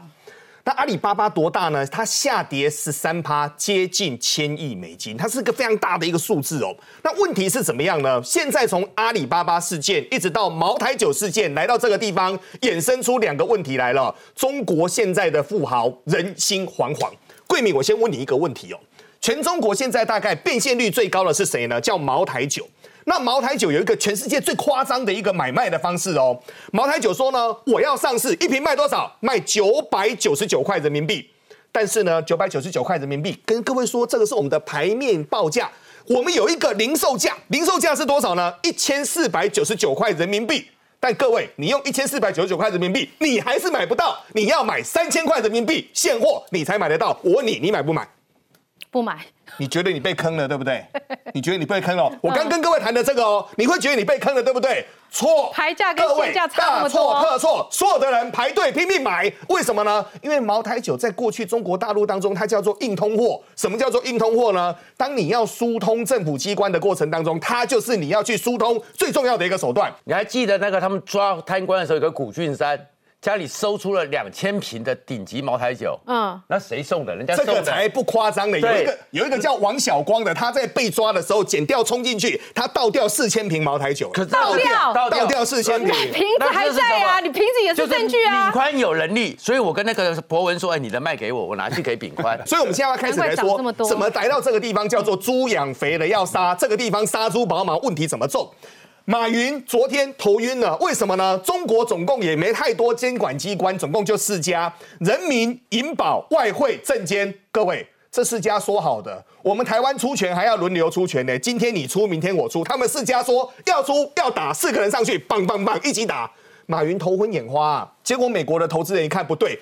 [0.68, 1.86] 那阿里巴巴多大呢？
[1.86, 6.76] 它下跌十三趴，接近千亿美金，它是个非常大的一个数字哦。
[7.02, 8.22] 那问题是怎么样呢？
[8.22, 14.14] 现在从阿里巴巴事件一直到茅台酒事件，来到这个地方，衍生出两个问题来了。
[14.34, 17.10] 中国现在的富豪人心惶惶。
[17.46, 18.78] 桂敏，我先问你一个问题哦。
[19.22, 21.80] 全中国现在大概变现率最高的是谁呢？
[21.80, 22.68] 叫茅台酒。
[23.08, 26.38] 那茅台酒有一个全世界最夸张的一个买卖的方式哦。
[26.72, 29.10] 茅台酒说呢，我要上市，一瓶卖多少？
[29.20, 31.30] 卖九百九十九块人民币。
[31.72, 35.70] 但是呢，九百九十九块人民币，跟各位说，这个是我们的牌面报价。
[36.06, 38.52] 我们有一个零售价，零售价是多少呢？
[38.62, 40.66] 一千四百九十九块人民币。
[41.00, 44.18] 但各位，你用一千四百九十九块人民币，你还是买不到。
[44.34, 47.18] 你要买三千块人民币现货，你才买得到。
[47.22, 48.06] 我问你，你买不买？
[48.90, 49.18] 不买。
[49.56, 50.84] 你觉得你被坑了，对不对？
[51.34, 52.10] 你觉得你被坑了？
[52.20, 54.86] 我刚跟各位谈的这个哦，你会觉得你被坑了，对不对？
[55.10, 57.66] 错，牌价跟现价差大错特错。
[57.70, 60.04] 所有的人排队拼命买，为什么呢？
[60.20, 63.40] 因为茅台酒在过去中国大陆当中，它叫做硬通货。
[63.56, 64.74] 什么叫做硬通货呢？
[64.98, 69.90] 当你要疏通政府机关的过程当中，它就是你要去疏通最重要的一个手段。
[70.04, 72.78] 你还记得那个他们抓贪官的时候，有个古俊山？
[73.20, 77.14] 家里搜出了两千瓶的顶级茅台酒，嗯，那谁送的？
[77.16, 78.58] 人家这个才不夸张呢。
[78.58, 88.44] 有一个有一个叫王小光的，他在被抓的时候剪掉冲进去，他倒掉四千瓶茅台酒，可倒掉倒掉四千瓶，瓶子还在啊，你瓶子也是证据啊。
[88.44, 92.40] 炳宽有能力，所以我跟那个博文说，哎，你的卖给我，我拿去给炳宽。
[92.46, 98.54] 所以我们现在要开始来说，怎么来到这个地方叫做猪养肥了要杀，这个地方杀猪宝马问题怎么做？
[99.10, 101.38] 马云昨天头晕了，为什么呢？
[101.38, 107.34] 中国总共也没太多监管机关，总共就四家：人民银保、外汇、证监。
[107.50, 111.38] 各位，这四家说好的，我们台湾出权还要轮流出权呢。
[111.38, 112.62] 今天你出，明天我出。
[112.62, 116.30] 他们四家说要出要打，四个人上去，棒棒棒，一起打。
[116.66, 119.58] 马云头昏眼花，结果美国的投资人一看不对。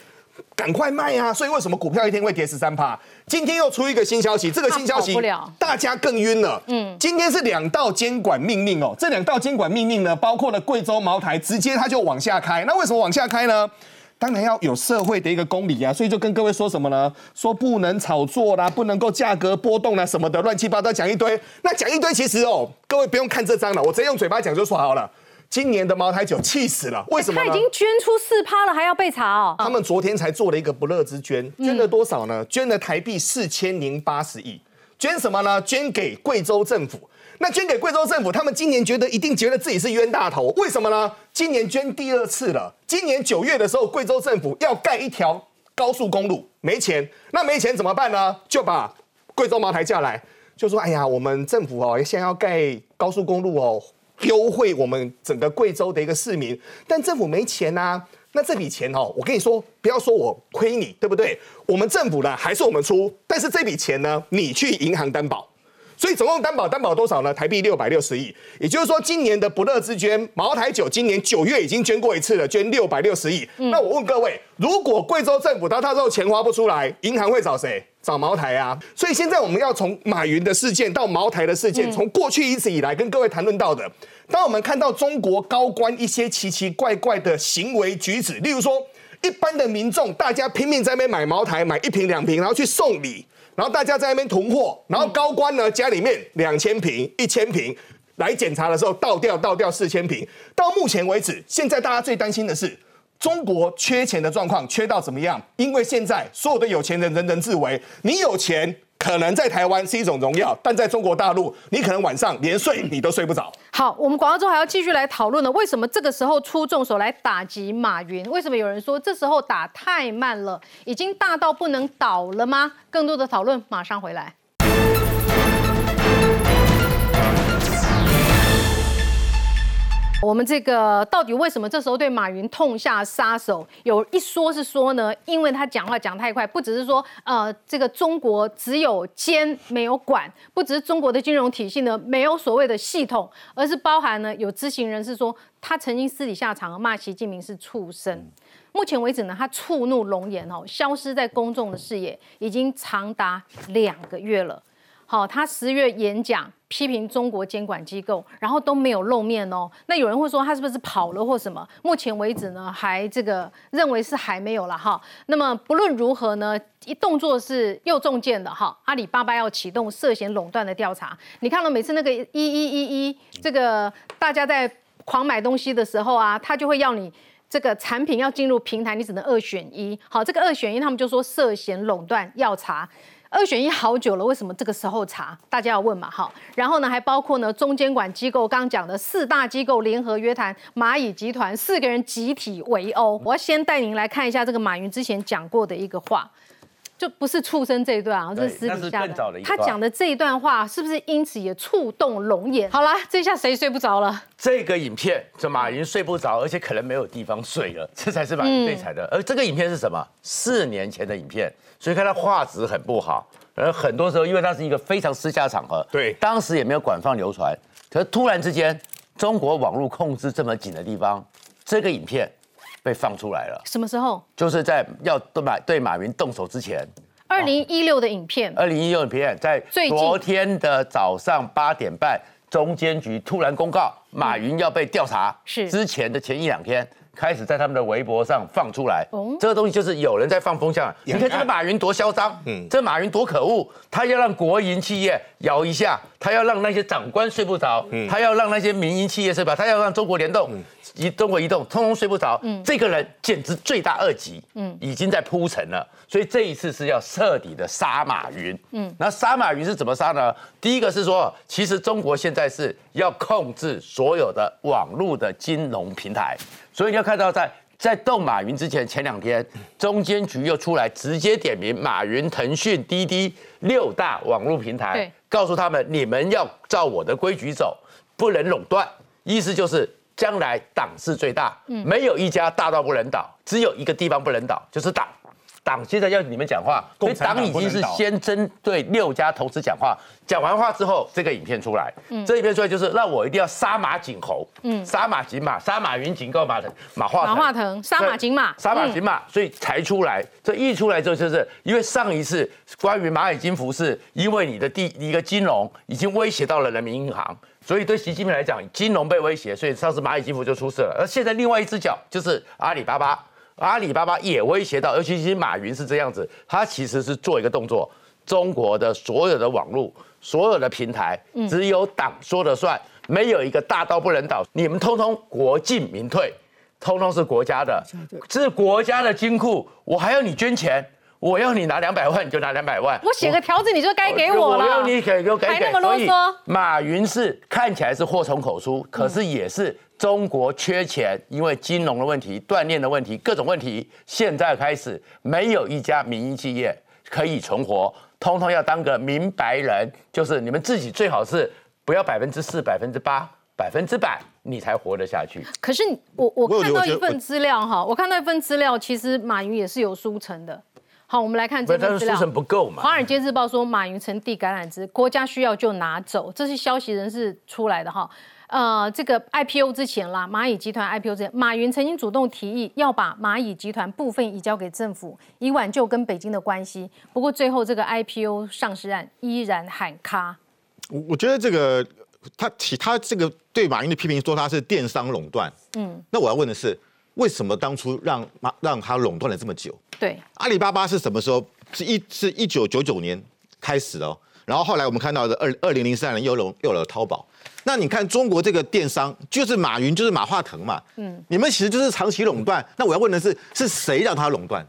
[0.54, 1.32] 赶快卖啊！
[1.32, 2.98] 所以为什么股票一天会跌十三趴？
[3.26, 5.16] 今天又出一个新消息，这个新消息
[5.58, 6.62] 大家更晕了。
[6.66, 12.64] 嗯，今天是两道监管命令哦，这两道监管命令呢，包括了贵州茅台，直接它就往下开。
[12.66, 13.68] 那为什么往下开呢？
[14.18, 17.12] 当然要有社会的一个公理啊，所以就跟各位说什么呢？
[17.34, 21.38] 说不能炒作啦，不能够价格波动啦，什么的乱七八糟讲一堆。
[21.62, 25.10] 那讲一堆其实哦，各位不用看这张了，我直接用嘴巴讲就说好了。
[25.48, 27.40] 今年的茅台酒气死了，为什么？
[27.40, 29.54] 他已经捐出四趴了，还要被查哦。
[29.58, 32.44] 他们昨天才做了一个不乐之捐，捐了多少呢？
[32.46, 34.60] 捐了台币四千零八十亿。
[34.98, 35.60] 捐什么呢？
[35.62, 36.98] 捐给贵州政府。
[37.38, 41.12] 那捐给贵州政府，他们今年觉得一定觉得自己是冤大头，为什么呢？
[41.34, 42.74] 今年捐第二次了。
[42.86, 47.06] 今年九月的时候，贵州政府要盖一条高速公路，没钱。
[47.32, 48.34] 那没钱怎么办呢？
[48.48, 48.92] 就把
[49.34, 50.22] 贵州茅台叫来，
[50.56, 53.82] 就说：“哎呀，我们政府哦，现在要盖高速公路哦。”
[54.22, 58.02] 优惠我们整个贵州的一个市民，但政府没钱呐。
[58.32, 61.38] 那这笔钱哦，我跟你说，不要说我亏你，对不对？
[61.66, 65.48] 我们政府呢还是我们出，但是这笔钱呢，你去银行担保。
[65.96, 67.32] 所以总共担保担保多少呢？
[67.32, 68.34] 台币六百六十亿。
[68.60, 73.48] 也就是说，今年的不乐之捐，茅台酒今年九月已经捐过一次了，捐六百六十亿。
[73.56, 77.82] 那我问各位，如果贵州政府到他之后钱花不出来，银行会找谁？
[78.02, 78.78] 找茅台啊。
[78.94, 83.90] 所以现在我们要从马云的事件到茅台的事件，从过去一直以来跟各位谈论到的，
[84.30, 88.80] 当我们看到中国高官一些奇奇怪怪的行为举止，例如说，
[89.22, 93.26] 一般的民众大家拼命在那边买茅台，买一瓶两瓶，然后去送礼。
[93.56, 97.74] 然后大家在那边囤货，然后高官呢家里面两千瓶、一千瓶
[98.16, 100.26] 来检查的时候倒掉倒掉四千瓶。
[100.54, 102.78] 到目前为止，现在大家最担心的是
[103.18, 105.40] 中国缺钱的状况缺到怎么样？
[105.56, 113.52] 因为现在所有的有钱人人人自危，你有钱可能在台湾是一种荣耀，但在中国大陆，你可能晚上连睡你都睡不着。
[113.72, 115.50] 好，我们广告之后还要继续来讨论呢。
[115.52, 118.28] 为什么这个时候出重手来打击马云？
[118.30, 122.72] 为什么有人说这时候打太慢了，已经大到不能倒了吗？
[122.90, 124.34] 更多的讨论马上回来。
[130.26, 133.64] 我们这个到底为什么这时候对马云痛下杀手？
[133.84, 148.28] 有一说是说呢，因为他讲话讲太快，不只是说呃这个中国只有监没有管，不只是中国的金融体系呢没有所谓的系统，而是包含呢有知情人士说他曾经私底下常骂习近平是畜生。
[148.72, 154.60] 目前为止呢，他触怒龙颜哦，消失在公众的视野已经长达两个月了。
[155.06, 159.70] 好，他十月演讲批评中国监管机构，然后都没有露面哦。
[159.86, 161.66] 那有人会说他是不是跑了或什么？
[161.82, 165.00] 目前为止呢，还这个认为是还没有了哈。
[165.26, 168.76] 那么不论如何呢，一动作是又中箭的哈。
[168.84, 171.16] 阿里巴巴要启动涉嫌垄断的调查。
[171.38, 174.68] 你看到每次那个一一一一，这个大家在
[175.04, 177.12] 狂买东西的时候啊，他就会要你
[177.48, 179.96] 这个产品要进入平台，你只能二选一。
[180.08, 182.88] 好，这个二选一，他们就说涉嫌垄断要查。
[183.28, 185.36] 二选一好久了，为什么这个时候查？
[185.48, 186.30] 大家要问嘛，哈。
[186.54, 193.20] 然后呢，还包括呢，中监管机构刚讲的四大机构联合约谈蚂蚁集团，四个人集体围殴。
[193.24, 196.30] 我要先带您来看一下这个马云之前讲过的一个话，
[196.96, 199.40] 就不是畜生这一段啊，这是私底下的。
[199.44, 202.70] 他讲的这一段话，是不是因此也触动龙眼？
[202.70, 204.22] 好了，这下谁睡不着了？
[204.38, 209.06] 这个影片，这马云睡不着，而且可能没有地方睡了，这才是马云最惨的。
[209.10, 210.06] 而这个影片是什么？
[210.22, 211.52] 四年前的影片。
[211.86, 217.56] 所以看他画质很不好，而很多时候因为它是一个非常私下的场合，对，当时也没有广泛流传。
[217.88, 218.76] 可是突然之间，
[219.16, 221.24] 中国网络控制这么紧的地方，
[221.64, 222.28] 这个影片
[222.82, 223.62] 被放出来了。
[223.66, 224.20] 什么时候？
[224.34, 226.84] 就是在要对马对马云动手之前。
[227.28, 228.52] 二零一六的影片。
[228.56, 232.20] 二零一六影片在昨天的早上八点半，
[232.50, 235.32] 中监局突然公告马云要被调查。
[235.44, 236.84] 是之前的前一两天。
[237.16, 239.06] 开始在他们的微博上放出来，
[239.40, 240.94] 这个东西就是有人在放风向。
[241.04, 250.50] 你看这个马云多嚣张，嗯，这马云多可恶，他要让国营企业摇一下，他要让那些长官睡不着，他要让那些民营企业睡不着，他要让中国联动、
[250.94, 252.38] 移中国移动通通睡不着。
[252.62, 255.86] 这个人简直罪大恶极，嗯，已经在铺陈了。
[256.06, 260.32] 所以这一次是要彻底的杀马云，嗯，那杀马云是怎么杀呢？
[260.60, 266.36] 第一个是说，其实中国现在是要控制所有的网络的金融平台。
[266.76, 269.44] 所以你要看到，在在动马云之前，前两天
[269.78, 277.74] 中间局又出来直接点名马云、腾讯、滴滴六大网络平台，告诉他们你们要照我的规矩走，
[278.14, 278.86] 不能垄断。
[279.24, 285.08] 意思就是将来党是最大，没有一家大到不能倒，只有一个地方不能倒，就是党。
[285.66, 291.92] 党现在要你们讲话，所以党已经是先针对六家投资讲话，讲完话之后，这个影片出来，
[292.24, 300.24] 这一片出来就是让我一定要杀马儆猴，嗯，杀马儆马，杀马云警告马腾马化马化腾，杀马儆马，杀马儆马，所以才出来。
[300.40, 302.48] 这一出来之后，就是因为上一次
[302.80, 310.96] 关于蚂蚁金服是因为你的第一个金融已经威胁到了人民银行，所以对习近平来讲，金融被威胁，所以上次蚂蚁金服就出事了。
[311.00, 313.18] 而现在另外一只脚就是阿里巴巴。
[313.56, 317.90] 阿里巴巴也威胁到，尤其是马云是这样子，他其实是做一个动作，
[318.24, 319.90] 中国的所有的网络、
[320.20, 326.32] 所有的平台，只有党说了算，没有一个大刀不能倒，你们通通国进民退，
[326.78, 327.82] 通通是国家的，
[328.28, 330.84] 是国家的金库，我还要你捐钱。
[331.18, 333.00] 我要你拿两百万，你就拿两百万。
[333.02, 334.62] 我写个条子，你就该给我了。
[334.62, 335.46] 我要你给就给。
[335.46, 336.12] 还那么啰嗦。
[336.44, 346.76] 马云是看起来是祸从口出，可是也是中国缺钱，因为金融的问题、锻炼的问题、各种问题，现在开始没有一家民营企业
[347.08, 351.50] 可以存活，通通要当个明白人，就是你们自己最好是
[351.84, 355.44] 不要百分之四、百分之八、百分之百，你才活得下去。
[355.60, 355.82] 可是
[356.14, 360.62] 我我看到一份资料哈，我看到一份资料，其实马云也是有书成的。
[361.08, 362.16] 好，我们来看这份资料。
[362.26, 362.82] 不够嘛？
[362.82, 368.10] 华尔街日报说，马云曾递橄榄枝，国家需要就拿走，这是消息人士出来的哈。
[368.48, 376.90] 呃，这个 IPO 之前啦，蚂蚁集团 IPO 之前，马云曾经主动提议要把蚂蚁集团部分移交给政府，以挽救跟北京的关系。
[377.12, 380.36] 不过最后这个 IPO 上市案依然喊卡。
[380.90, 381.86] 我我觉得这个
[382.36, 385.52] 他提他这个对马云的批评说他是电商垄断。
[385.76, 386.78] 嗯，那我要问的是。
[387.16, 389.74] 为什么当初让马让他垄断了这么久？
[389.98, 391.42] 对，阿里巴巴是什么时候？
[391.72, 393.18] 是一是一九九九年
[393.58, 394.14] 开始的哦。
[394.46, 397.26] 然后后来我们看到的二二零零三年又有又有了淘宝。
[397.64, 402.64] 那你看中国这个电商，就是马云，就是马化腾嘛，嗯，你们其实就是长期垄断。
[402.76, 404.64] 那我要问的是，是谁让他垄断？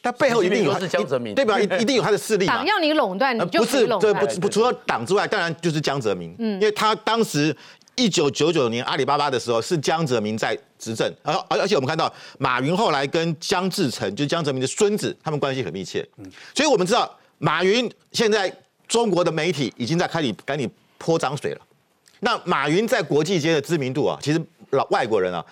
[0.00, 1.58] 他背后一定有是江泽民，对吧？
[1.58, 2.54] 一 一定有他的势力嘛。
[2.54, 4.14] 党要你垄断，你就不是垄断。
[4.14, 7.54] 这不不除了党之外，当然就是江泽民，嗯，因为他当时
[7.96, 18.48] 一九九九年阿里巴巴的时候是江泽民在执政，而而而且我们看到马云后来跟江志成，就是江泽民的孙子，他们关系很密切，嗯，所以我们知道马云现在
[18.88, 21.60] 中国的媒体已经在开始赶紧泼脏水了。
[22.20, 25.44] 那马云在国际间的知名度啊，其实老外国人啊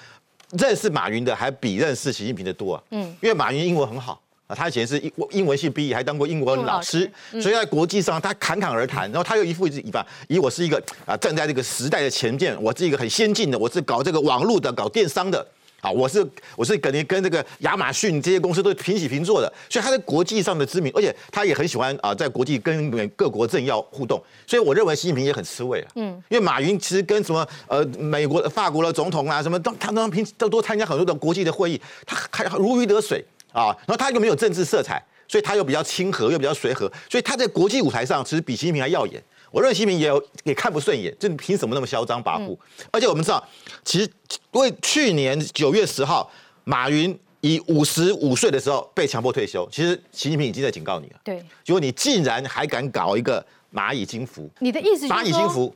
[0.59, 2.83] 认识马云的还比认识习近平的多啊。
[2.91, 9.11] 嗯，因为马云英文很好啊，他以前是英英文系毕业，还当过英文老师，所以在国际上他侃侃而谈。
[9.11, 15.47] 然后他又一副一副，以我是一个啊站在这个时代的前线，我是一个很先进的，我是搞这个网络的，搞电商的。
[15.85, 16.27] 啊，我是
[16.57, 25.89] 我是肯定跟这个亚马逊这些公司都平起平坐的，所以他在国际上的知名，而且他也很喜欢啊，在国际跟各国政要互动，所以我认为习近平也很吃味啊。
[25.97, 33.23] 嗯，因为马云其实跟什么呃美国、法国的总统啊，什么都他都平都多参加很多的国际的会议，他还如鱼得水
[33.53, 39.23] 啊，然后他又没有政治色彩，所以他又比较亲和，又比较随和，所以他在国际舞台上其实比习近平还耀眼。
[39.55, 42.59] 我认为习近平也有也看不顺眼，就你凭什么那么嚣张跋扈？
[42.91, 43.47] 而且我们知道，
[43.85, 44.11] 其实
[44.51, 46.29] 因为去年九月十号，
[46.65, 51.21] 马云以五十五岁的时候被强迫退休，其实习近平已经在警告你了。
[51.23, 54.51] 对，结果你竟然还敢搞一个蚂蚁金服？
[54.59, 55.07] 你的意思？
[55.07, 55.73] 蚂蚁金服。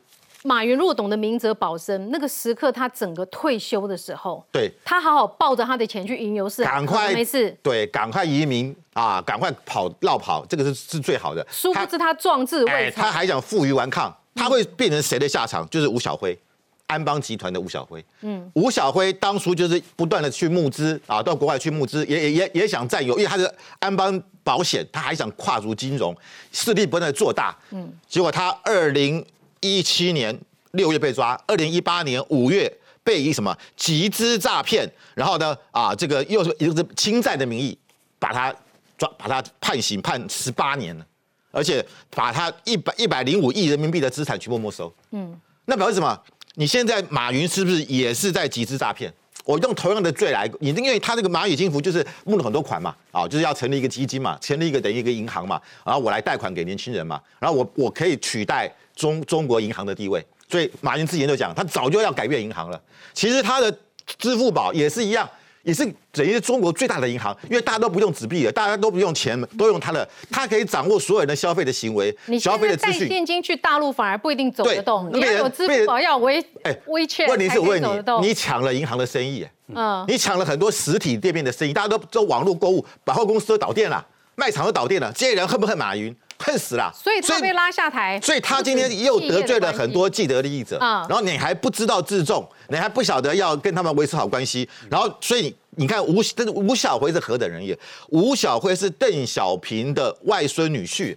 [0.48, 11.46] 马云如果懂得明哲保身，那个时刻他整个退休的时候，对，他好好抱着他的钱去云游市，赶快没事，对，赶快移民啊，赶快跑绕跑，这个是是最好的。
[11.50, 15.68] 殊不知他壮志未他还想负隅顽抗，他会变成谁的下场？
[15.68, 16.38] 就是吴小辉，
[16.86, 18.02] 安邦集团的吴小辉。
[18.22, 26.16] 嗯，吴小辉当初就是不断的去募资啊，到国外去募资，也也也也想占有，因为他是安邦保险，他还想跨足金融，
[26.52, 27.54] 势力不断的做大。
[27.72, 29.22] 嗯，结果他二零
[29.60, 30.38] 一七年。
[30.72, 32.70] 六月被抓，二零一八年五月
[33.02, 37.76] 被以什么集资诈骗，然后呢啊这个又是又是侵占的名义
[38.18, 38.54] 把他
[38.98, 41.06] 抓，把他判刑判十八年了，
[41.50, 44.94] 而且把他一百一百零五亿人民币的资产全部没收。
[45.12, 45.34] 嗯，
[45.64, 46.22] 那表示什么？
[46.56, 49.12] 你现在马云是不是也是在集资诈骗？
[49.46, 60.24] 我用同样的罪来，你因为他那个蚂蚁金服就是募了很多款嘛，啊，就是要成立一个基金嘛，成立一个等于一个银行嘛，然后我来贷款给年轻人嘛，然后我我可以取代中中国银行的地位。
[60.50, 62.80] 所以马云之前就讲，他早就要改变银行了。
[63.12, 63.70] 其实他的
[64.18, 65.28] 支付宝也是一样，
[65.62, 73.06] 也是等于是中国最大的银行，因为大家都不用纸币了，大家都不用钱，都用他的，他可以掌握所有人的消费的行为、消费的资讯。
[73.06, 77.28] 带现金去大陆反而不一定走得动，你要有支付宝，要微哎微券。
[77.28, 84.02] 问题是我问你，你抢了银行的生意，嗯，你抢了很多实体店面的生意，大家都都网络购物，百货公司都倒店了，
[84.34, 86.16] 卖场都倒店了，这些人恨不恨马云？
[86.38, 97.78] 恨死了，所以他被拉下台，所以他今天又得罪了很多既得利益者，然后你还不知道自重，你还不晓得要跟他们维持好关系，然后所以你你看吴，但是吴小辉是何等人也？
[98.08, 101.16] 吴小辉是邓小平的外孙女婿，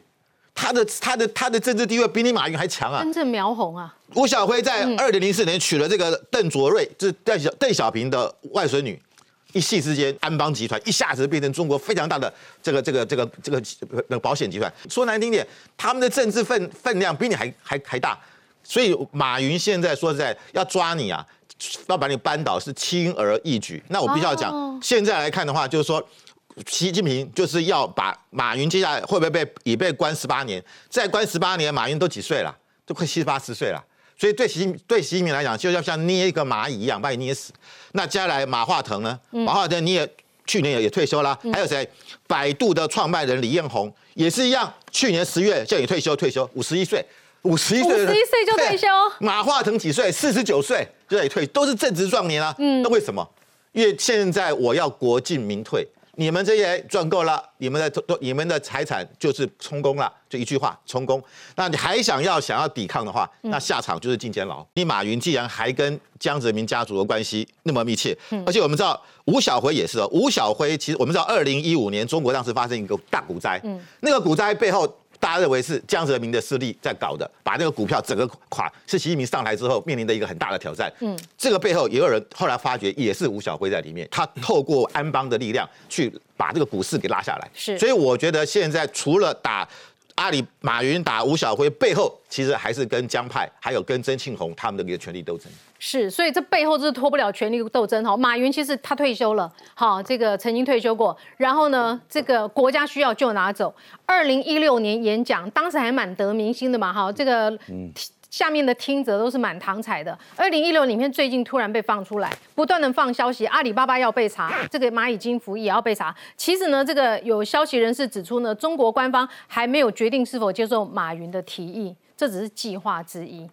[0.53, 3.01] 他的他的他的政治地位比你马云还强啊！
[3.03, 3.95] 真正苗红啊！
[4.15, 9.01] 吴小辉在二零零四年娶了这个邓卓瑞，就是邓小邓小平的外孙女。
[9.53, 13.61] 一夕之间，安邦集团一下子变成中国非常大的这个这个这个这个
[14.07, 14.71] 那个保险集团。
[14.89, 15.45] 说难听点，
[15.75, 18.17] 他们的政治分分量比你还还还大。
[18.63, 21.25] 所以马云现在说实在要抓你啊，
[21.87, 23.83] 要把你扳倒是轻而易举。
[23.89, 26.01] 那我必须要讲，现在来看的话，就是说
[26.67, 30.63] 习近平就是要把马云接下来会不会被已被关十八年？
[30.89, 32.55] 再关十八年，马云都几岁了？
[32.85, 33.83] 都快七八十岁了。
[34.21, 37.51] 所以对习对习近平来讲，就要像捏一个蚂蚁一样把你捏死。
[37.93, 39.19] 那接下来马化腾呢？
[39.31, 40.07] 马化腾你也
[40.45, 41.89] 去年也也退休了，还有谁？
[42.27, 47.03] 百度的创办人李彦宏也是一样，去年十月叫你退休，退休五十一岁，
[47.41, 48.85] 五十一岁，五十一岁就退休。
[49.17, 50.11] 马化腾几岁？
[50.11, 52.53] 四十九岁就得退，都是正值壮年啊。
[52.59, 53.27] 嗯，那为什么？
[53.71, 55.83] 因为现在我要国进民退。
[56.21, 61.19] 你们这些赚够了，你们的都你们的财产就是充公了，就一句话，充公。
[61.55, 64.63] 那你还想要想要抵抗的话，那下场就是进监牢。
[64.75, 68.15] 你马云既然还跟江泽民家族的关系那么密切，
[68.45, 73.59] 而且我们知道吴晓辉也是哦，吴晓辉其实我们知道，二零一五年中国当时发生一个大股灾，
[74.01, 74.87] 那个股灾背后。
[75.21, 80.91] 大家认为是江泽民的势力在搞的，把那个股票整个垮，是习近平上台之后面临的一个很大的挑战。
[80.99, 87.47] 嗯，这个背后也有人后来发觉，也是吴晓辉在里面，他透过安邦的力量去把这个股市给拉下来。
[87.53, 89.65] 是，所以我觉得现在除了打。
[90.21, 95.51] 阿里马云打吴小辉背后，其实还是跟江派还有跟曾庆红他们的一个权力斗争。
[95.79, 98.15] 是，所以这背后就是脱不了权力斗争哈。
[98.15, 103.73] 马云其实他退休了，好，这个曾经退休过，然后呢，这个国家需要就拿走。
[104.05, 107.57] 二零一六年演讲，当时还蛮得民心的嘛，哈，这个。
[108.31, 110.17] 下面的听者都是满堂彩的。
[110.37, 116.15] 二零一六里面最近突然被放出来，不断的放消息，阿里巴巴要被查，这个蚂蚁金服也要被查。
[116.37, 123.47] 其实呢，这个有消息人士指出呢，中国官方还没有决定是否接受马云的提议，这只是计划之一。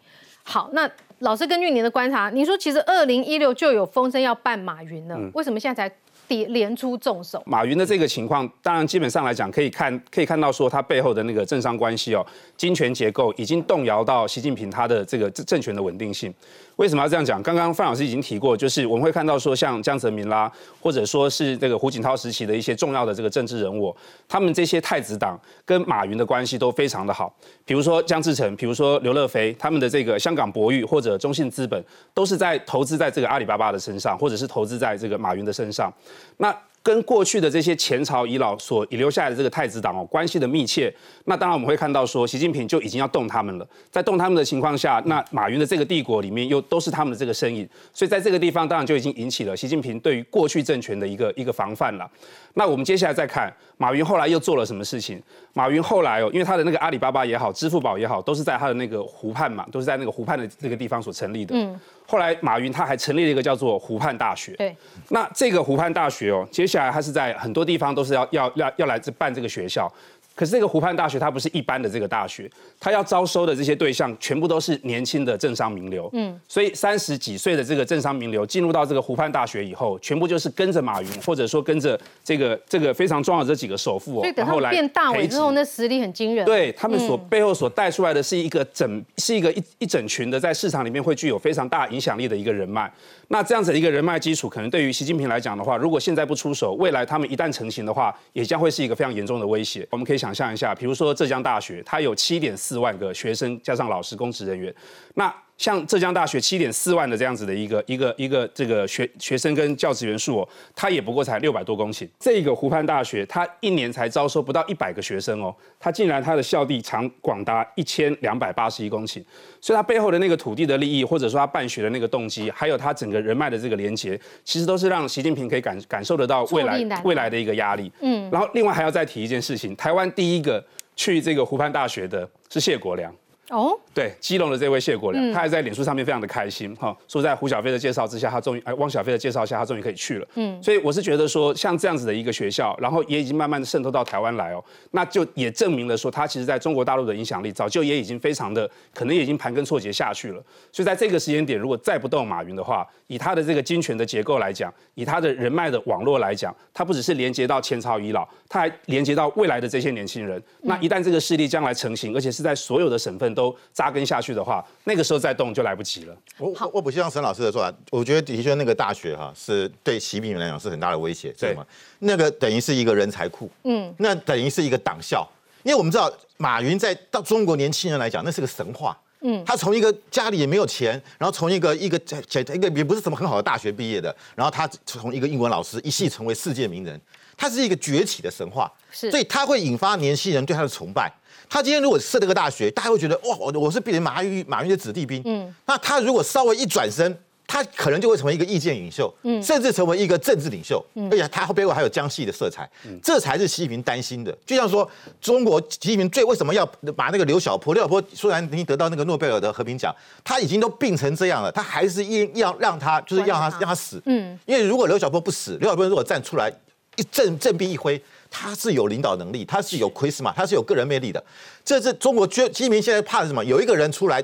[0.45, 5.95] 好，那老师根据您的观察，你说其实二零一六就有风声要办马云了，为什么现在才？
[6.29, 12.25] 连出重手，马云的这个情况，当然基本上来讲，可以看可以看到说他背后的那个政商关系哦，
[12.57, 16.33] 金权结构已经动摇到习近平他的这个政权的稳定性。
[16.77, 17.43] 为什么要这样讲？
[17.43, 20.51] 刚刚范老师已经提过，就是我们会看到说，像江泽民啦，
[20.81, 23.95] 或者说是这个胡锦涛时期的一些重要的这个政治人物，
[24.29, 27.35] 他们这些太子党跟马云的关系都非常的好。
[27.65, 35.93] 比如说江志成，比如说刘乐飞，他们的这个香港博裕或者中信资本，都是在投资在这个阿里巴巴的身上，或者是投资在这个马云的身上。
[36.39, 40.95] 那跟过去的这些前朝遗老所遗留下来的这个太子党哦，关系的密切。
[41.27, 43.69] 那当然我们会看到说，习近平就已经要动他们了。
[43.91, 52.11] 在动他们的情况下，那马云的这个帝国里面又都是他们的这个身影，所以在这个地方当然就已经引起了习近平对于过去政权的一个一个防范了。
[52.59, 55.23] 那我们接下来再看马云后来又做了什么事情？
[55.53, 61.55] 马云后来哦，因为他的那个阿里巴巴也好，支付宝也好，都是在他的那个湖畔嘛，都是在那个湖畔的这个地方所成立的。
[61.55, 61.79] 嗯。
[62.05, 64.53] 后来马云他还成立了一个叫做湖畔大学。
[64.57, 64.77] 对。
[65.11, 69.91] 那这个湖畔大学哦，接下来他是在很多地方都是要要要要来办这个学校。
[70.39, 76.09] 可是这个湖畔大学它不是一般的这个大学，它要招收的这些对象全部都是年轻的政商名流。
[76.13, 84.21] 嗯，所以三十几岁的这个政商名流进入到这个湖畔大学以后，全部就是跟着马云，或者说跟着这个这个非常重要的这几个首富。
[84.21, 86.47] 所以等他们变大伟之后，那实力很惊人。
[86.47, 92.89] 对他们所背后所带出来的是一个整是一个一一整群的在市场里面会具有非常大影响力的一个人脉。
[93.31, 99.87] 那这样子的一个人脉基础，可能对于习近平来讲的话，如果现在不出手，未来他们一旦成型的话，也将会是一个非常严重的威胁。
[99.91, 104.75] 我们可以想想象一下，比如说浙江大学，它有七点四万个学生，加上老师、公职人员，
[105.19, 105.35] 那。
[105.59, 112.09] 像浙江大学七点四万的这样子的一个一个一个这个学学生跟教职员数哦，它也不过才六百多公顷。
[112.21, 119.21] 这个湖畔大学，它一年才招收不到一百个学生哦，它竟然它的校地长广达一千两百八十一公顷，
[119.61, 127.91] 所以它背后的那个土地的利益，或者说它办学的那个动机，还有它整个人脉的这个连接，其实都是让习近平可以感感受得到未来未来的一个压力。
[128.01, 130.65] 嗯，然后另外还要再提一件事情，台湾第一个
[130.95, 133.13] 去这个湖畔大学的是谢国良。
[133.51, 140.29] 哦，对，基隆的这位谢国良，他还在脸书上面非常的开心哈，说在胡小飞的介绍之下，他终于哎汪小菲的介绍下，他终于可以去了。
[140.35, 150.43] 嗯，所以我是觉得说，像这样子的一个学校，然后也已经慢慢的渗透到台湾来哦，那就也证明了说，他其实在中国大陆的影响力早就也已经非常的可能也已经盘根错节下去了。
[150.71, 160.43] 所以在这个时间点，如果再不动马云的话，以他的这个金权的结构来讲，以他的人脉的网络来讲，他不只是连接到前朝遗老，他还连接到未来的这些年轻人。
[160.61, 164.19] 那一旦这个势力将来成型，而且是在所有的省份都扎根下。
[164.21, 166.17] 去的话，那个时候再动就来不及了。
[166.39, 171.55] 我我不希望沈老师的说法，我觉得的确那个大学哈是对习近平来讲是很大的威胁，对。
[171.55, 171.65] 吗？
[172.01, 175.25] 那个等于是一个人才库，嗯，那等于是一个党校，
[175.63, 187.01] 因为我们知道马云在到中国年轻人来讲，那是个神话，嗯，他从一个家里也没有钱，然后从一个一个一个也不是什么很好的大学毕业的，然后他从一个英文老师一系成为世界名人，
[187.37, 191.13] 他是一个崛起的神话，是，所以他会引发年轻人对他的崇拜。
[191.49, 195.23] 他今天如果设了个大学，大家会觉得哇，我我是变成马云马云的子弟兵。
[195.25, 200.85] 嗯，那他如果稍微一转身，他可能就会成为一个意见领袖，嗯，甚至成为一个政治领袖。
[200.95, 204.37] 嗯，而且他背后还有江西的色彩，嗯，这才是习近平担心的。
[204.45, 204.89] 就像说，
[205.23, 207.73] 中国习近平最为什么要把那个刘晓波？
[207.73, 214.03] 刘晓波虽然已经得到那个诺贝尔的和平奖，他已经都病成这样了，他还是硬要让他就是要他让他死。
[214.05, 216.53] 嗯，因为如果刘晓波不死，刘晓波如果站出来
[216.97, 217.99] 一阵阵臂一挥。
[218.31, 221.23] 他是有领导能力，他是有 charisma，他是有个人魅力的。
[221.65, 223.45] 这是中国习近平现在怕的什么？
[223.45, 224.23] 有一个人出来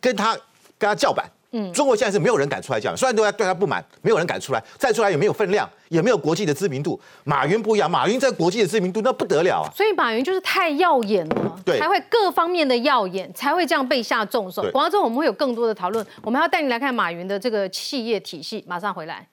[0.00, 0.34] 跟他
[0.78, 1.26] 跟他叫板。
[1.52, 4.62] 嗯，中国现在是没有人敢出来讲，虽然都在对他不满，没有人敢出来。
[4.76, 7.00] 再出来也没有分量，也没有国际的知名度。
[7.22, 9.70] 马云不一样，马云在国际的知名度那不得了啊。
[9.72, 14.60] 所以马云就是太耀眼了，对，才会各方面的耀眼，才会这样被下重手。
[14.72, 18.64] 广告之后我们会有更多的讨论，我们要带你来看马云的这个企业体系。
[18.66, 19.28] 马上回来。